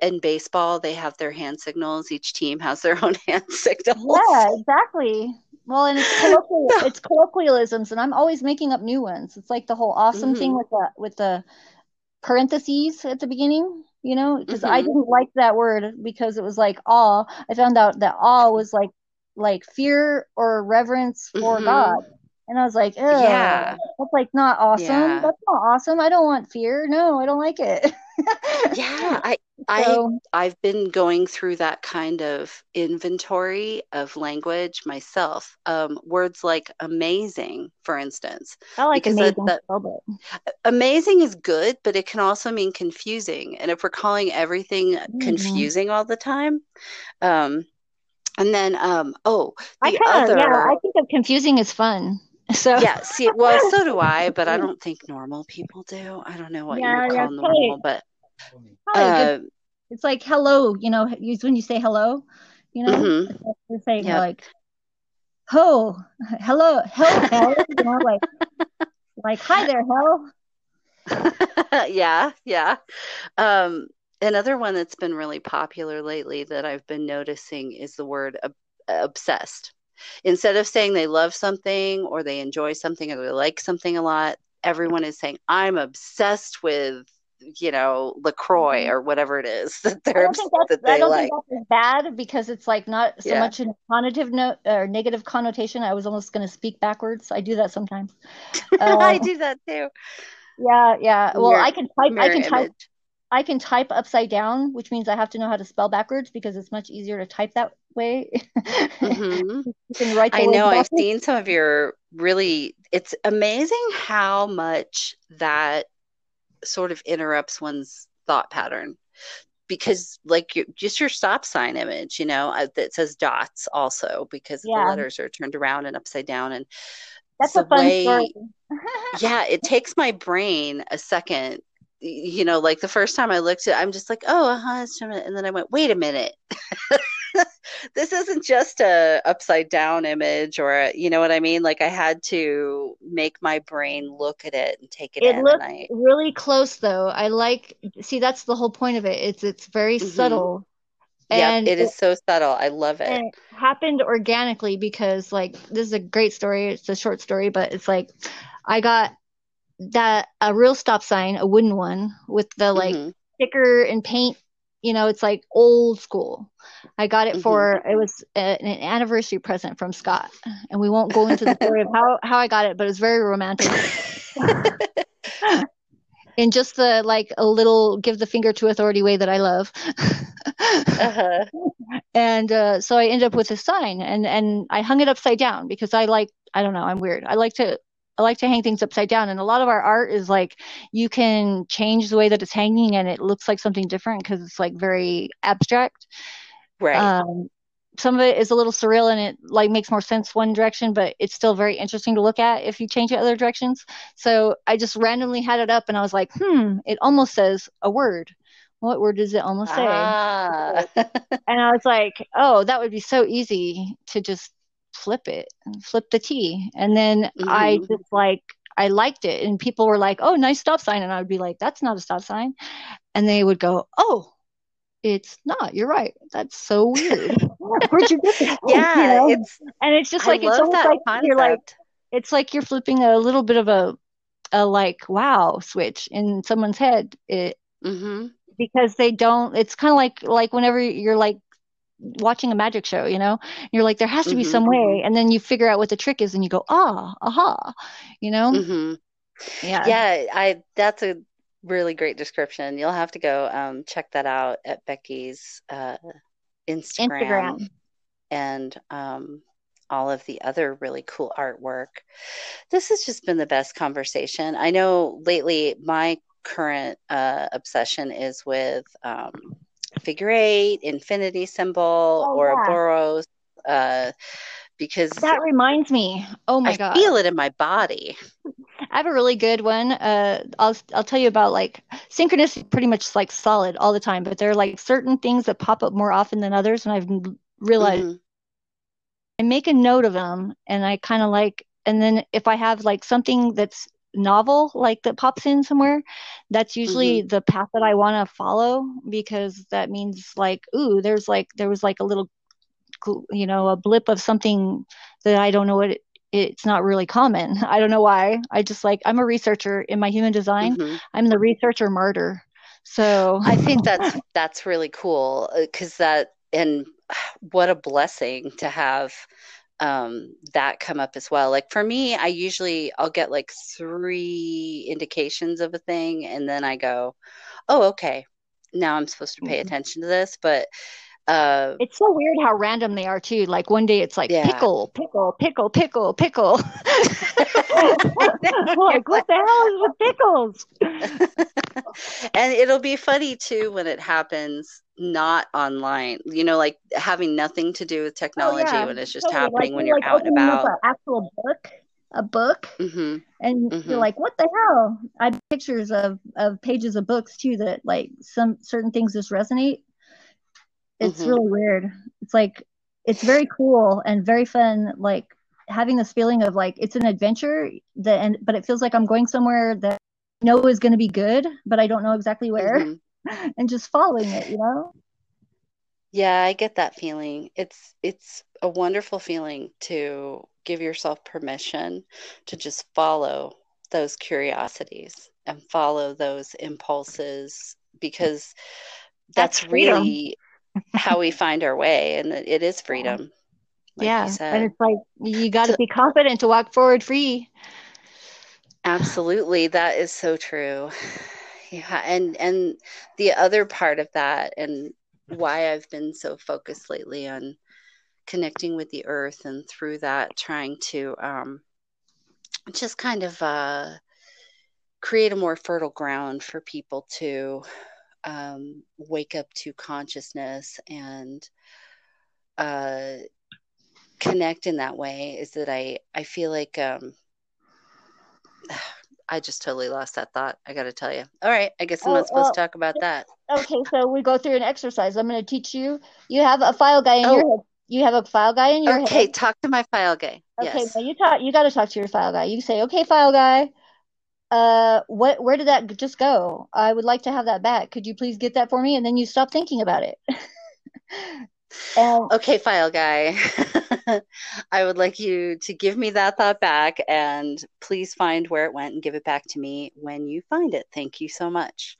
[0.02, 3.94] in baseball they have their hand signals, each team has their own hand signals.
[3.94, 5.34] Yeah, exactly.
[5.66, 9.36] Well, and it's colloquial, it's colloquialisms, and I'm always making up new ones.
[9.36, 10.56] It's like the whole awesome thing Mhm.
[10.56, 11.44] with the with the
[12.22, 14.82] parentheses at the beginning, you know, because I Mhm.
[14.82, 17.24] didn't like that word because it was like awe.
[17.50, 18.90] I found out that awe was like
[19.36, 21.62] like fear or reverence for Mhm.
[21.62, 21.98] God.
[22.48, 23.76] And I was like, Ew, Yeah.
[23.98, 24.86] that's like not awesome.
[24.86, 25.20] Yeah.
[25.22, 26.00] That's not awesome.
[26.00, 26.86] I don't want fear.
[26.88, 27.92] No, I don't like it.
[28.74, 29.36] Yeah, I
[29.68, 35.56] I So, I've been going through that kind of inventory of language myself.
[35.66, 38.56] Um, words like amazing, for instance.
[38.78, 39.62] I like that- amazing that-
[40.64, 43.58] amazing is good, but it can also mean confusing.
[43.58, 45.20] And if we're calling everything Mhm.
[45.20, 46.62] confusing all the time,
[47.20, 47.66] um,
[48.38, 51.72] and then um, oh, I the kind of, other, yeah, I think of confusing is
[51.72, 52.20] fun.
[52.52, 56.22] So, yeah, see, well, so do I, but I don't think normal people do.
[56.24, 58.02] I don't know what Yeah, you would call normal, but
[58.94, 59.38] uh,
[59.90, 62.24] It's like hello, you know, when you say hello,
[62.72, 63.28] you know, mhm.
[63.44, 64.18] like you're saying Yep.
[64.18, 64.44] like,
[65.48, 65.96] ho,
[66.40, 68.20] hello, ho, hell, you know, like,
[69.24, 70.32] like hi there, hell.
[71.88, 72.76] yeah, yeah.
[73.36, 73.88] Um,
[74.20, 78.52] another one that's been really popular lately that I've been noticing is the word ob
[78.88, 79.72] obsessed.
[80.24, 84.02] Instead of saying they love something or they enjoy something or they like something a
[84.02, 87.06] lot, everyone is saying, I'm obsessed with,
[87.60, 91.30] you know, LaCroix or whatever it is that they're don't think that I don't like.
[91.30, 93.40] think that's bad because it's like not so Yeah.
[93.40, 95.82] much a connotative note or negative connotation.
[95.82, 97.30] I was almost going to speak backwards.
[97.30, 98.12] I do that sometimes.
[98.80, 99.88] I Uh, do that too.
[100.58, 101.32] yeah, yeah.
[101.36, 102.88] Well, Mirror- I can type, I can type, image.
[103.30, 106.30] I can type upside down, which means I have to know how to spell backwards
[106.30, 108.30] because it's much easier to type that way.
[109.00, 109.64] Mhm.
[109.88, 115.16] You can write I know I've seen some of your really, it's amazing how much
[115.38, 115.86] that
[116.64, 118.96] sort of interrupts one's thought pattern.
[119.66, 124.26] Because, like, you, just your stop sign image, you know, uh, that says dots also
[124.30, 126.52] because the letters are turned around and upside down.
[126.52, 126.64] And
[127.38, 128.34] That's a fun way, story.
[129.20, 131.60] yeah, it takes my brain a second.
[132.00, 134.86] You know, like the first time I looked at, it, I'm just like, oh, uh-huh,
[135.02, 136.32] and then I went, wait a minute,
[137.94, 141.62] this isn't just a upside down image, or a, you know what I mean?
[141.62, 145.60] Like I had to make my brain look at it and take it It in,
[145.60, 147.08] I, really close though.
[147.08, 149.18] I like, see, that's the whole point of it.
[149.20, 150.38] It's it's very Mhm.
[150.38, 150.66] subtle
[151.30, 152.52] yeah, and it is so subtle.
[152.52, 153.22] I love it.
[153.22, 156.68] it happened organically because like this is a great story.
[156.68, 158.10] It's a short story, but it's like
[158.66, 159.12] I got
[159.92, 163.12] that a real stop sign, a wooden one with the like Mhm.
[163.36, 164.38] sticker and paint.
[164.82, 166.50] You know, it's like old school.
[166.96, 170.30] I got it for it was a, an anniversary present from Scott,
[170.70, 172.88] and we won't go into the story of how how I got it, but it
[172.88, 173.70] was very romantic.
[176.38, 179.72] in just the like a little give the finger to authority way that I love.
[180.58, 181.44] uh-huh.
[182.14, 185.38] and uh, so I ended up with a sign, and and I hung it upside
[185.38, 187.24] down because I like I don't know I'm weird.
[187.24, 187.78] I like to
[188.18, 190.56] I like to hang things upside down, and a lot of our art is like
[190.92, 194.42] you can change the way that it's hanging, and it looks like something different because
[194.42, 196.06] it's like very abstract.
[196.80, 196.96] Right.
[196.96, 197.48] Um,
[197.98, 200.92] some of it is a little surreal and it like makes more sense one direction,
[200.92, 203.84] but it's still very interesting to look at if you change it other directions.
[204.14, 207.68] So I just randomly had it up and I was like, hmm, it almost says
[207.82, 208.34] a word.
[208.80, 209.86] what word does it almost say?
[209.88, 210.84] Ah.
[211.46, 214.52] And I was like, oh, that would be so easy to just
[214.94, 215.48] flip it,
[215.82, 216.70] flip the T.
[216.76, 217.88] And then I Mhm.
[217.90, 218.42] just like,
[218.76, 219.44] I liked it.
[219.44, 221.02] And people were like, oh, nice stop sign.
[221.02, 222.54] And I would be like, that's not a stop sign.
[223.14, 224.32] And they would go, oh,
[225.02, 225.74] it's not.
[225.74, 226.14] You're right.
[226.32, 227.32] That's so weird.
[227.58, 228.58] Where'd you get that?
[228.94, 229.34] You Yeah, know?
[229.34, 231.60] it's and it's just I like, it's almost that like you're like,
[232.12, 233.96] it's like you're flipping a little bit of a,
[234.52, 237.16] a like wow switch in someone's head.
[237.28, 238.36] It, Mhm.
[238.58, 241.38] because they don't it's kind of like like whenever you're like
[242.00, 243.38] watching a magic show you know
[243.72, 244.44] you're like there has to be Mhm.
[244.44, 247.14] some way and then you figure out what the trick is and you go ah
[247.22, 247.72] aha
[248.20, 248.98] you know Mhm.
[249.62, 251.16] yeah Yeah, I that's a
[251.62, 252.78] really great description.
[252.78, 255.98] You'll have to go um, check that out at Becky's uh,
[256.68, 257.68] Instagram, instagram
[258.30, 259.42] and um,
[259.90, 261.86] all of the other really cool artwork.
[262.70, 264.56] This has just been the best conversation.
[264.56, 269.32] I know lately my current uh, obsession is with um,
[270.00, 272.76] figure eight, infinity symbol, Oh, yeah.
[272.88, 273.26] Ouroboros,
[273.68, 274.12] uh,
[274.78, 278.16] because that reminds me oh my I god I feel it in my body.
[278.90, 279.92] I have a really good one.
[279.92, 282.68] Uh, I'll I'll tell you about like synchronicity.
[282.68, 285.82] Pretty much like solid all the time, but there are like certain things that pop
[285.82, 287.08] up more often than others, and I've
[287.60, 288.20] realized Mhm.
[289.38, 292.56] I make a note of them, and I kind of like, and then if I
[292.56, 296.02] have like something that's novel, like that pops in somewhere,
[296.50, 301.28] that's usually the path that I want to follow because that means like, ooh, there's
[301.28, 302.28] like there was like a little,
[303.30, 304.84] you know, a blip of something
[305.24, 306.02] that I don't know what it,
[306.32, 307.56] it's not really common.
[307.66, 308.38] I don't know why.
[308.50, 310.76] I just like I'm a researcher in my human design.
[310.78, 310.98] Mhm.
[311.14, 312.42] I'm the researcher martyr.
[312.84, 316.86] So I think that's that's really cool because that and
[317.52, 319.14] what a blessing to have
[319.80, 321.50] um, that come up as well.
[321.50, 326.64] Like for me, I usually I'll get like three indications of a thing, and then
[326.64, 327.14] I go,
[327.68, 328.26] "Oh, okay,
[328.74, 329.60] now I'm supposed to pay Mhm.
[329.60, 330.68] attention to this." But
[331.28, 333.46] uh, It's so weird how random they are too.
[333.46, 334.42] Like one day it's like Yeah.
[334.42, 336.60] pickle, pickle, pickle, pickle, pickle.
[338.76, 340.66] like what the hell is with pickles?
[342.34, 346.18] and it'll be funny too when it happens not online.
[346.26, 348.86] You know, like having nothing to do with technology Oh, yeah.
[348.86, 349.50] when it's just Totally.
[349.50, 350.64] happening like, when you're like out and about.
[350.64, 351.68] an actual book,
[352.14, 353.84] a book, hmm and Mhm.
[353.84, 354.98] you're like, what the hell?
[355.20, 359.30] I have pictures of of pages of books too that like some certain things just
[359.30, 359.78] resonate.
[361.00, 361.26] It's Mhm.
[361.26, 361.90] really weird.
[362.22, 362.62] It's like
[363.04, 364.92] it's very cool and very fun.
[364.96, 365.26] Like
[365.68, 369.06] having this feeling of like it's an adventure that, and but it feels like I'm
[369.06, 369.98] going somewhere that
[370.42, 373.00] I know is going to be good, but I don't know exactly where, Mhm.
[373.56, 374.48] and just following it.
[374.48, 374.92] You know?
[376.12, 377.50] Yeah, I get that feeling.
[377.54, 382.04] It's it's a wonderful feeling to give yourself permission
[382.46, 383.56] to just follow
[383.90, 388.54] those curiosities and follow those impulses because
[389.34, 390.36] That's that's really
[390.94, 393.30] how we find our way, and it is freedom,
[393.96, 394.26] like yeah.
[394.40, 397.48] And it's like you got to So- be confident to walk forward free.
[398.84, 400.90] Absolutely, that is so true.
[401.70, 402.76] Yeah, and and
[403.18, 404.94] the other part of that and
[405.26, 407.58] why I've been so focused lately on
[408.26, 411.60] connecting with the earth and through that trying to um
[412.72, 413.90] just kind of uh
[415.02, 417.62] create a more fertile ground for people to
[418.28, 421.48] um wake up to consciousness and
[422.58, 423.16] uh
[424.20, 427.14] connect in that way is that I I feel like um
[429.28, 430.58] I just totally lost that thought.
[430.66, 431.24] I got to tell you.
[431.42, 433.26] All right, I guess I'm Oh, not supposed well, to talk about that.
[433.50, 435.16] Okay, so we go through an exercise.
[435.16, 436.00] I'm going to teach you.
[436.28, 437.32] You have a file guy in Oh.
[437.32, 437.64] your head.
[437.88, 439.12] You have a file guy in your Okay, head.
[439.20, 440.42] Okay, talk to my file guy.
[440.62, 440.94] Okay, Yes.
[440.94, 441.40] now you talk.
[441.42, 442.44] You got to talk to your file guy.
[442.44, 443.70] You say, "Okay, file guy,
[444.50, 445.42] uh, what?
[445.42, 446.68] Where did that just go?
[446.72, 447.90] I would like to have that back.
[447.90, 450.18] Could you please get that for me?" And then you stop thinking about it.
[451.96, 453.36] and Okay, file guy.
[454.72, 458.74] I would like you to give me that thought back and please find where it
[458.74, 460.86] went and give it back to me when you find it.
[460.92, 461.96] Thank you so much.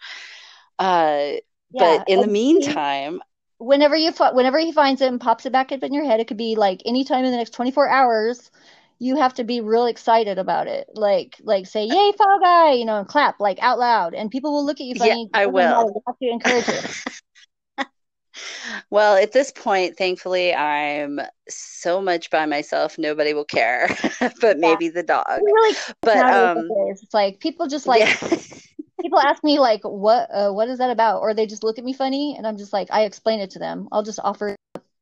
[0.79, 1.33] Uh,
[1.71, 3.21] yeah, but in the meantime,
[3.59, 6.29] whenever you whenever he finds it and pops it back up in your head, it
[6.29, 8.51] could be like anytime in the next 24 hours.
[8.99, 10.89] You have to be real excited about it.
[10.93, 14.53] Like like say, "Yay, file guy!" You know, and clap like out loud, and people
[14.53, 15.31] will look at you Yeah, funny.
[15.35, 15.93] I will.
[15.95, 17.87] You have to encourage it.
[18.91, 23.89] well, at this point, thankfully, I'm so much by myself, nobody will care,
[24.41, 25.41] but maybe the dog.
[25.43, 26.69] Really But um.
[26.91, 28.17] It's like people just like yeah.
[29.01, 31.85] people ask me like what uh, what is that about or they just look at
[31.85, 33.89] me funny and I'm just like I explain it to them.
[33.93, 34.57] I'll just offer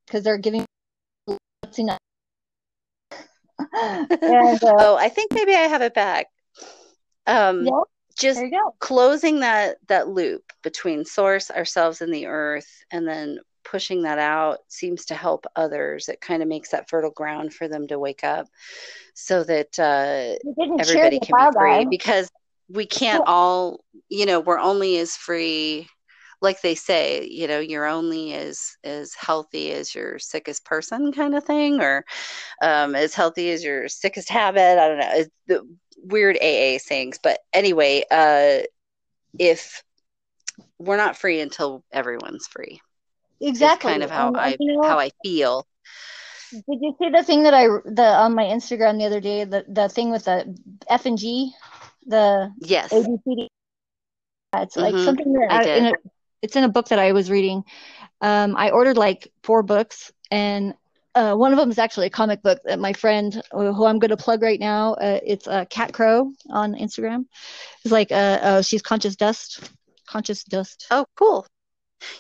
[0.06, 0.64] because they're giving
[1.78, 1.98] enough.
[3.72, 6.26] And uh, oh, I think maybe I have it back.
[7.26, 7.80] Um, yeah,
[8.16, 8.74] just There you go.
[8.78, 14.58] closing that that loop between source ourselves and the earth and then pushing that out
[14.68, 18.22] seems to help others it kind of makes that fertile ground for them to wake
[18.22, 18.46] up
[19.14, 20.36] so that uh,
[20.78, 22.30] everybody can be free because
[22.68, 25.88] we can't all you know we're only as free
[26.40, 31.34] like they say you know you're only as as healthy as your sickest person kind
[31.34, 32.04] of thing or
[32.62, 35.62] um, as healthy as your sickest habit i don't know it's the
[36.04, 38.58] weird aa things, but anyway uh
[39.38, 39.82] if
[40.78, 42.80] we're not free until everyone's free
[43.40, 43.92] Exactly.
[43.92, 45.66] kind of how and i you know, how i feel
[46.52, 49.44] Did you see the thing that I the on my Instagram the other day?
[49.44, 50.56] The the thing with the
[50.88, 51.52] F and G,
[52.06, 53.48] the yes ABCD.
[54.54, 55.78] It's like Mhm, something that I I, did.
[55.78, 55.92] in a,
[56.46, 57.64] it's in a book that I was reading.
[58.20, 60.74] Um, I ordered like four books, and
[61.14, 64.10] uh, one of them is actually a comic book that my friend, who I'm going
[64.10, 67.24] to plug right now, uh, it's uh, Cat Crow on Instagram.
[67.84, 69.70] It's like uh, uh, she's conscious dust,
[70.06, 70.86] conscious dust.
[70.90, 71.46] oh cool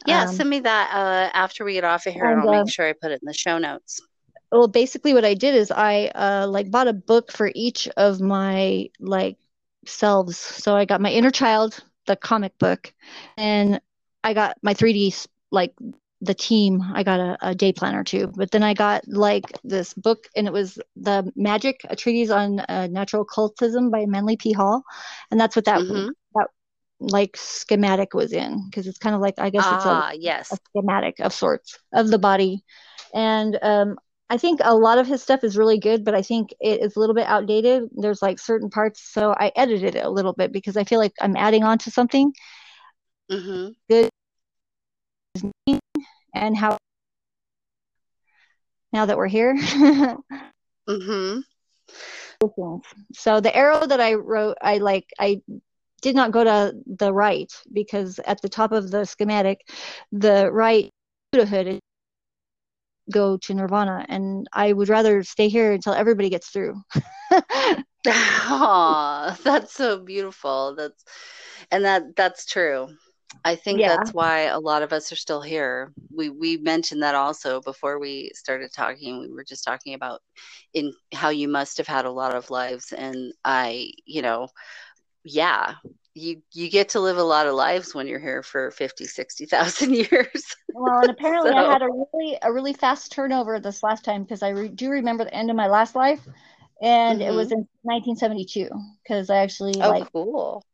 [0.06, 2.64] yeah Um, send me that uh after we get off of here and and, i'll
[2.64, 4.00] make sure i put it in the show notes
[4.50, 8.20] well basically what i did is i uh like bought a book for each of
[8.20, 9.36] my like
[9.86, 12.92] selves so i got my inner child the comic book
[13.36, 13.80] and
[14.26, 15.74] i got my 3d s- like
[16.22, 19.94] the team i got a, a day planner too but then i got like this
[19.94, 24.52] book and it was the magic a treatise on uh, natural occultism by manly p
[24.52, 24.82] hall
[25.30, 26.14] and that's what that Mhm.
[26.34, 26.48] that
[27.00, 30.52] like schematic was in because it's kind of like i guess it's a ah yes
[30.52, 32.64] a schematic of sorts of the body.
[33.14, 33.98] And um,
[34.30, 36.96] I think a lot of his stuff is really good, but I think it is
[36.96, 37.84] a little bit outdated.
[37.96, 41.14] There's like certain parts, so I edited it a little bit because I feel like
[41.20, 42.32] I'm adding on to something
[43.30, 44.10] hmm good
[46.34, 46.78] and how
[48.92, 49.56] now that we're here.
[50.88, 51.40] hmm
[53.12, 55.40] so the arrow that I wrote, I like, I
[56.02, 59.60] did not go to the right because at the top of the schematic,
[60.12, 60.90] the right
[61.32, 61.80] Buddhahood
[63.08, 66.74] go to nirvana and i would rather stay here until everybody gets through
[68.08, 70.76] Aw, that's so beautiful.
[70.76, 71.04] That's
[71.72, 72.88] and that that's true.
[73.44, 73.86] I think Yeah.
[73.86, 75.92] that's why a lot of us are still here.
[76.14, 79.20] We we mentioned that also before we started talking.
[79.20, 80.20] We were just talking about
[80.74, 84.48] in how you must have had a lot of lives and I, you know,
[85.24, 85.74] yeah,
[86.14, 89.94] you you get to live a lot of lives when you're here for 50, 60,000
[89.94, 90.56] years.
[90.72, 94.42] well and apparently i had a really a really fast turnover this last time because
[94.42, 96.26] i re- do remember the end of my last life
[96.82, 98.68] and it was in 1972
[99.02, 99.82] because i actually Mm-hmm.
[99.82, 100.64] Oh, like cool.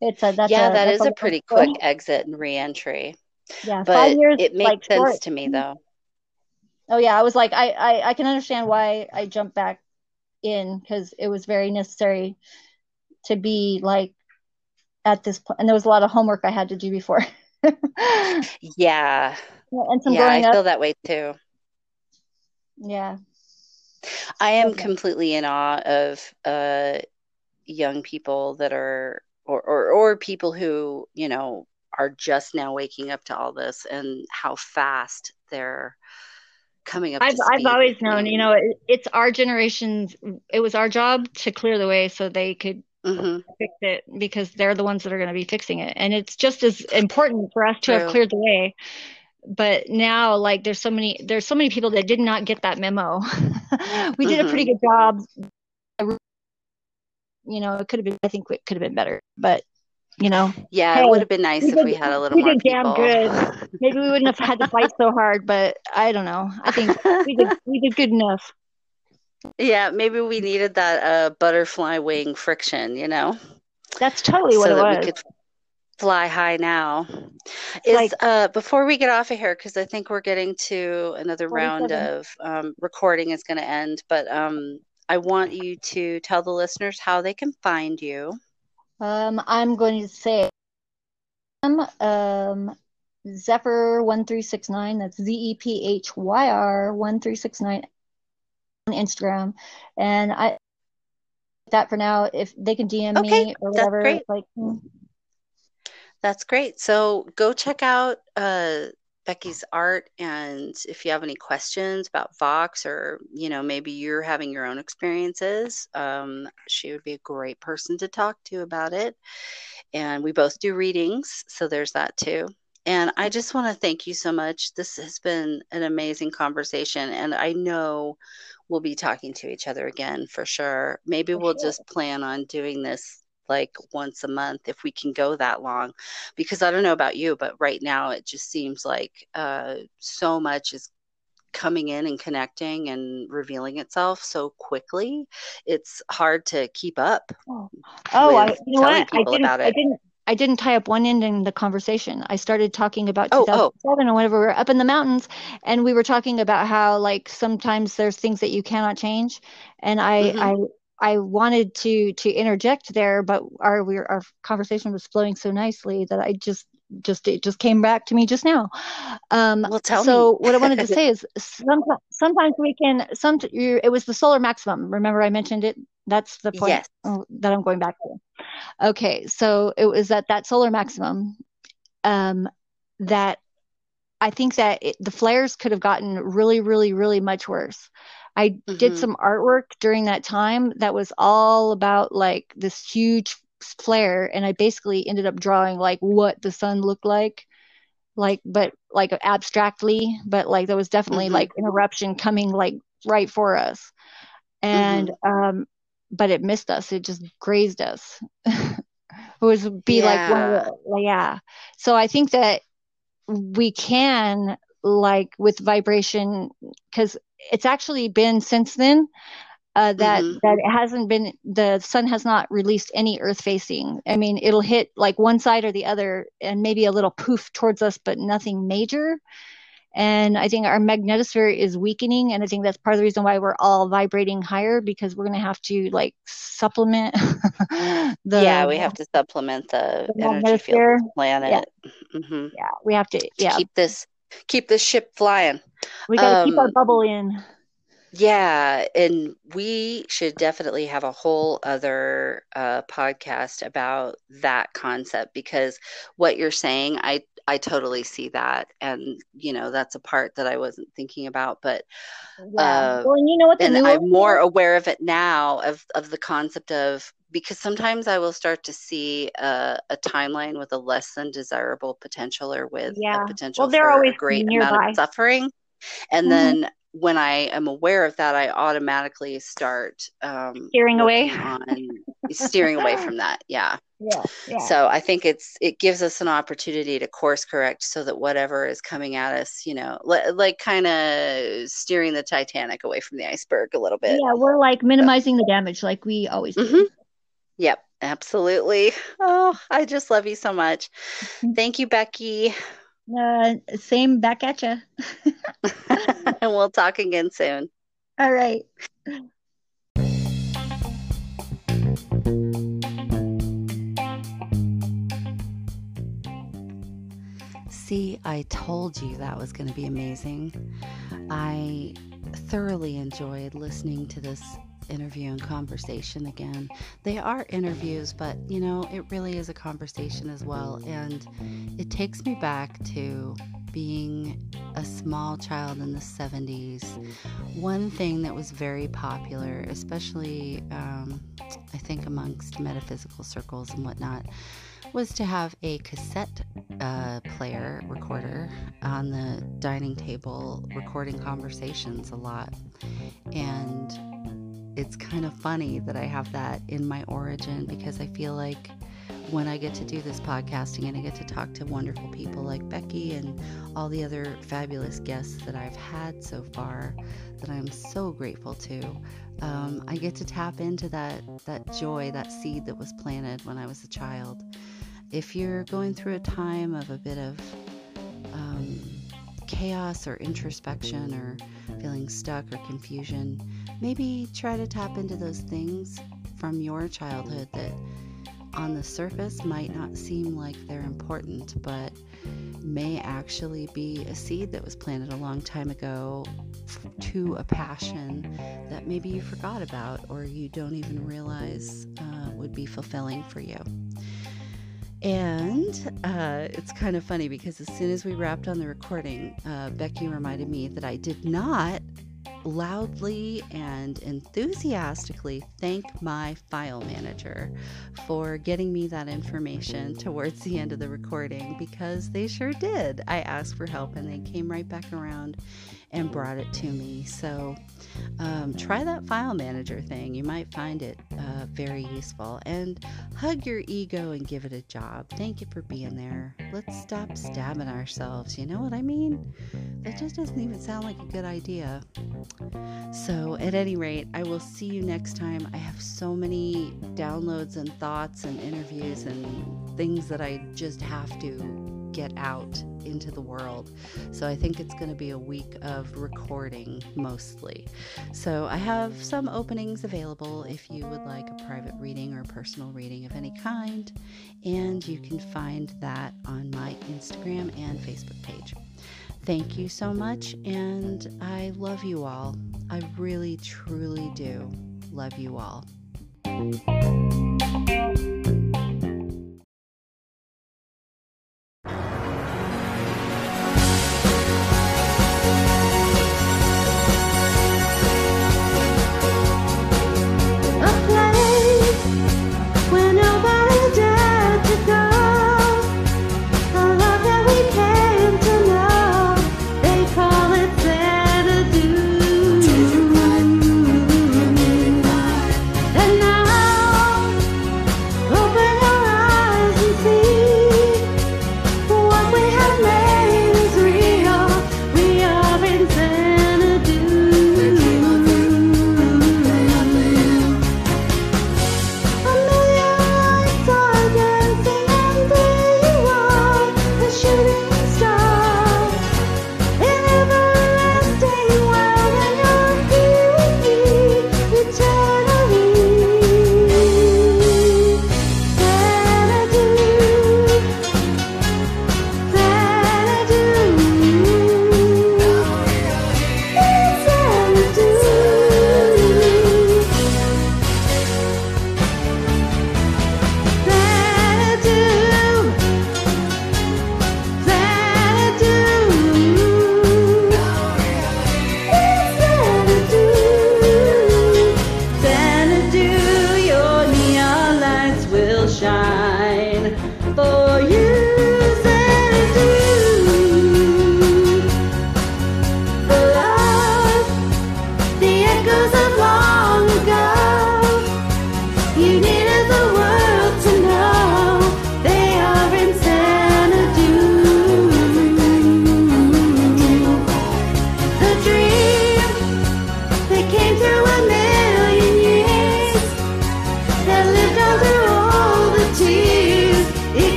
[0.00, 3.14] It's a that's Yeah, a that that's is a little pretty quick exit and reentry.
[3.62, 5.20] yeah But five years it makes like sense short.
[5.20, 5.80] to me though.
[6.90, 9.80] oh yeah i was like i i, I can understand why i jumped back
[10.42, 12.36] in because it was very necessary
[13.26, 14.14] to be like
[15.04, 17.20] at this point and there was a lot of homework i had to do before
[18.60, 19.36] Yeah.
[19.72, 21.34] and some Yeah, I up feel that way too.
[22.78, 23.18] yeah
[24.40, 24.74] I am Okay.
[24.74, 26.98] completely in awe of uh,
[27.66, 31.66] young people that are, or, or or people who you know
[31.98, 35.96] are just now waking up to all this and how fast they're
[36.84, 40.16] coming up I've I've always known, you know, it, it's our generation's.
[40.52, 43.44] It was our job to clear the way so they could Mhm.
[43.58, 46.36] fix it because they're the ones that are going to be fixing it, and it's
[46.36, 48.74] just as important for us to have cleared the way.
[49.46, 52.78] But now, like, there's so many there's so many people that did not get that
[52.78, 53.20] memo.
[54.18, 55.20] we did a pretty good job.
[57.50, 58.18] You know, it could have been.
[58.22, 59.62] I think it could have been better, but
[60.18, 62.20] you know, Yeah, Hey, it would have been nice we if did- we had a
[62.20, 63.30] little we more did damn good.
[63.80, 65.46] maybe we wouldn't have had to fight so hard.
[65.46, 66.50] But I don't know.
[66.62, 66.96] I think
[67.26, 68.52] we did we did good enough.
[69.58, 73.38] yeah, maybe we needed that uh, butterfly wing friction, you know,
[73.98, 74.98] That's totally what so it that was.
[74.98, 75.22] we could
[75.98, 77.06] fly high now.
[77.86, 81.14] Is like- uh before we get off of here, because I think we're getting to
[81.16, 86.20] another round of um, recording is going to end, but um, I want you to
[86.20, 88.38] tell the listeners how they can find you.
[89.00, 90.48] Um, I'm going to say
[91.64, 92.76] um, um
[93.26, 94.98] Zephyr one three six nine.
[94.98, 97.82] That's Z E P H Y R one three six nine
[98.86, 99.54] on Instagram,
[99.98, 100.58] and I
[101.72, 102.30] that for now.
[102.32, 104.26] If they can DM Okay, me or that's whatever, great.
[104.28, 104.76] like hmm,
[106.22, 106.80] That's great.
[106.80, 108.86] So go check out uh,
[109.26, 114.22] Becky's art, and if you have any questions about Vox, or you know maybe you're
[114.22, 118.92] having your own experiences, um, she would be a great person to talk to about
[118.92, 119.16] it.
[119.92, 122.48] And we both do readings, so there's that too.
[122.86, 124.74] And I just want to thank you so much.
[124.74, 128.16] This has been an amazing conversation, and I know
[128.68, 131.00] we'll be talking to each other again for sure.
[131.06, 133.19] Maybe we'll just plan on doing this
[133.50, 135.92] like once a month if we can go that long
[136.36, 140.40] because i don't know about you but right now it just seems like uh, so
[140.40, 140.90] much is
[141.52, 145.26] coming in and connecting and revealing itself so quickly
[145.66, 147.70] it's hard to keep up oh,
[148.14, 151.24] oh I, you know what I didn't, I didn't I didn't tie up one end
[151.24, 152.24] in the conversation.
[152.28, 154.10] I started talking about Oh, 2007 oh.
[154.10, 155.28] or whenever we were up in the mountains,
[155.64, 159.40] and we were talking about how like sometimes there's things that you cannot change,
[159.80, 160.68] and I Mhm.
[161.00, 166.06] I wanted to to interject there, but our we our conversation was flowing so nicely
[166.10, 166.66] that I just
[167.02, 168.68] just it just came back to me just now.
[169.30, 170.32] Um, Well, tell so me.
[170.32, 174.40] what I wanted to say is sometimes sometimes we can some it was the solar
[174.40, 174.90] maximum.
[174.92, 175.76] Remember I mentioned it.
[176.06, 176.88] That's the point Yes.
[177.04, 178.16] oh, that I'm going back to.
[178.82, 181.36] Okay, so it was at that solar maximum
[182.04, 182.48] um,
[183.00, 183.38] that
[184.20, 187.90] I think that it, the flares could have gotten really, really, really much worse.
[188.36, 188.96] I did Mhm.
[188.96, 193.36] some artwork during that time that was all about like this huge
[193.78, 197.44] flare, and I basically ended up drawing like what the sun looked like,
[198.16, 201.30] like but like abstractly, but like there was definitely Mhm.
[201.30, 202.74] like an eruption coming like
[203.06, 203.92] right for us,
[204.62, 205.66] and um,
[206.10, 206.92] but it missed us.
[206.92, 208.20] It just grazed us.
[208.46, 208.84] it
[209.40, 210.68] was be like one of Yeah.
[210.86, 211.38] like, yeah.
[211.78, 212.62] So I think that
[213.28, 216.50] we can like with vibration
[216.90, 217.16] because
[217.52, 219.06] it's actually been since then
[219.76, 220.40] uh, that Mhm.
[220.42, 224.60] that it hasn't been the sun has not released any earth facing i mean it'll
[224.60, 228.18] hit like one side or the other and maybe a little poof towards us but
[228.18, 229.18] nothing major
[229.94, 233.22] and i think our magnetosphere is weakening and i think that's part of the reason
[233.24, 237.14] why we're all vibrating higher because we're going to have to like supplement
[238.24, 241.66] the yeah, we have to supplement the the energy field of the planet.
[242.12, 244.06] hmm yeah we have to To yeah keep this
[244.46, 245.60] keep this ship flying.
[246.08, 247.42] We got to keep our Um, bubble in.
[248.12, 255.78] Yeah, and we should definitely have a whole other uh, podcast about that concept because
[256.16, 260.46] what you're saying, I I totally see that, and you know that's a part that
[260.48, 261.84] I wasn't thinking about, but
[262.38, 262.58] yeah.
[262.58, 264.38] uh, well and you know what the and I'm more is?
[264.38, 268.72] aware of it now of of the concept of because sometimes I will start to
[268.72, 273.68] see a, a timeline with a less than desirable potential or with a potential well
[273.68, 275.50] they're for a always great amount of suffering
[276.12, 276.30] and Mhm.
[276.30, 281.64] then when I am aware of that, I automatically start um, steering away on
[282.32, 283.42] steering away from that.
[283.48, 283.76] Yeah.
[284.00, 288.02] yeah yeah So I think it's it gives us an opportunity to course correct so
[288.04, 292.82] that whatever is coming at us, you know, li- like kind of steering the Titanic
[292.84, 294.18] away from the iceberg a little bit.
[294.20, 296.84] yeah we're like So, minimizing the damage like we always do mhm.
[297.58, 298.92] Yep, absolutely.
[299.20, 300.88] Oh, I just love you so much.
[301.54, 302.54] Thank you, Becky.
[303.18, 304.76] Uh, same back at you
[306.40, 307.68] and we'll talk again soon.
[308.18, 308.62] all right
[317.68, 320.52] See, I told you that was going to be amazing.
[321.28, 321.92] I
[322.46, 324.40] thoroughly enjoyed listening to this
[324.90, 326.68] interview and conversation again.
[327.02, 330.80] They are interviews, but you know, it really is a conversation as well.
[330.86, 331.26] And
[331.78, 333.36] it takes me back to
[333.72, 336.84] being a small child in the 70s.
[337.54, 341.20] One thing that was very popular, especially um,
[341.72, 344.26] I think amongst metaphysical circles and whatnot,
[344.92, 346.42] was to have a cassette
[346.80, 348.50] uh, player recorder
[348.82, 352.52] on the dining table recording conversations a lot.
[353.32, 354.09] And
[354.76, 358.70] it's kind of funny that I have that in my origin because I feel like
[359.30, 362.42] when I get to do this podcasting and I get to talk to wonderful people
[362.42, 363.40] like Becky and
[363.76, 366.94] all the other fabulous guests that I've had so far
[367.40, 368.80] that I'm so grateful to,
[369.42, 373.56] um, I get to tap into that that joy, that seed that was planted when
[373.56, 374.42] I was a child.
[375.10, 377.40] If you're going through a time of a bit of
[378.32, 378.80] um,
[379.46, 381.36] chaos or introspection or
[381.80, 383.40] feeling stuck or confusion,
[383.80, 385.98] maybe try to tap into those things
[386.36, 387.72] from your childhood that
[388.54, 391.92] on the surface might not seem like they're important, but
[392.62, 396.24] may actually be a seed that was planted a long time ago
[397.00, 398.38] to a passion
[398.68, 403.40] that maybe you forgot about or you don't even realize uh, would be fulfilling for
[403.40, 403.58] you.
[405.02, 409.34] And uh, it's kind of funny because as soon as we wrapped on the recording,
[409.46, 411.80] uh, Becky reminded me that I did not
[412.44, 417.52] loudly and enthusiastically thank my file manager
[418.06, 423.02] for getting me that information towards the end of the recording because they sure did.
[423.06, 425.36] I asked for help and they came right back around
[425.92, 427.04] and brought it to me.
[427.04, 427.56] So
[428.18, 430.14] um, try that file manager thing.
[430.14, 432.40] You might find it uh, very useful.
[432.46, 432.84] And
[433.16, 435.06] hug your ego and give it a job.
[435.10, 436.34] Thank you for being there.
[436.52, 438.38] Let's stop stabbing ourselves.
[438.38, 439.32] You know what I mean?
[439.82, 441.82] That just doesn't even sound like a good idea.
[442.92, 445.48] So, at any rate, I will see you next time.
[445.52, 451.18] I have so many downloads and thoughts and interviews and things that I just have
[451.20, 453.70] to get out into the world.
[454.12, 457.66] So I think it's going to be a week of recording mostly.
[458.12, 462.24] So I have some openings available if you would like a private reading or a
[462.24, 463.90] personal reading of any kind,
[464.44, 468.54] and you can find that on my Instagram and Facebook page.
[469.24, 472.36] Thank you so much, and I love you all.
[472.70, 474.50] I really, truly do
[474.92, 475.64] love you all.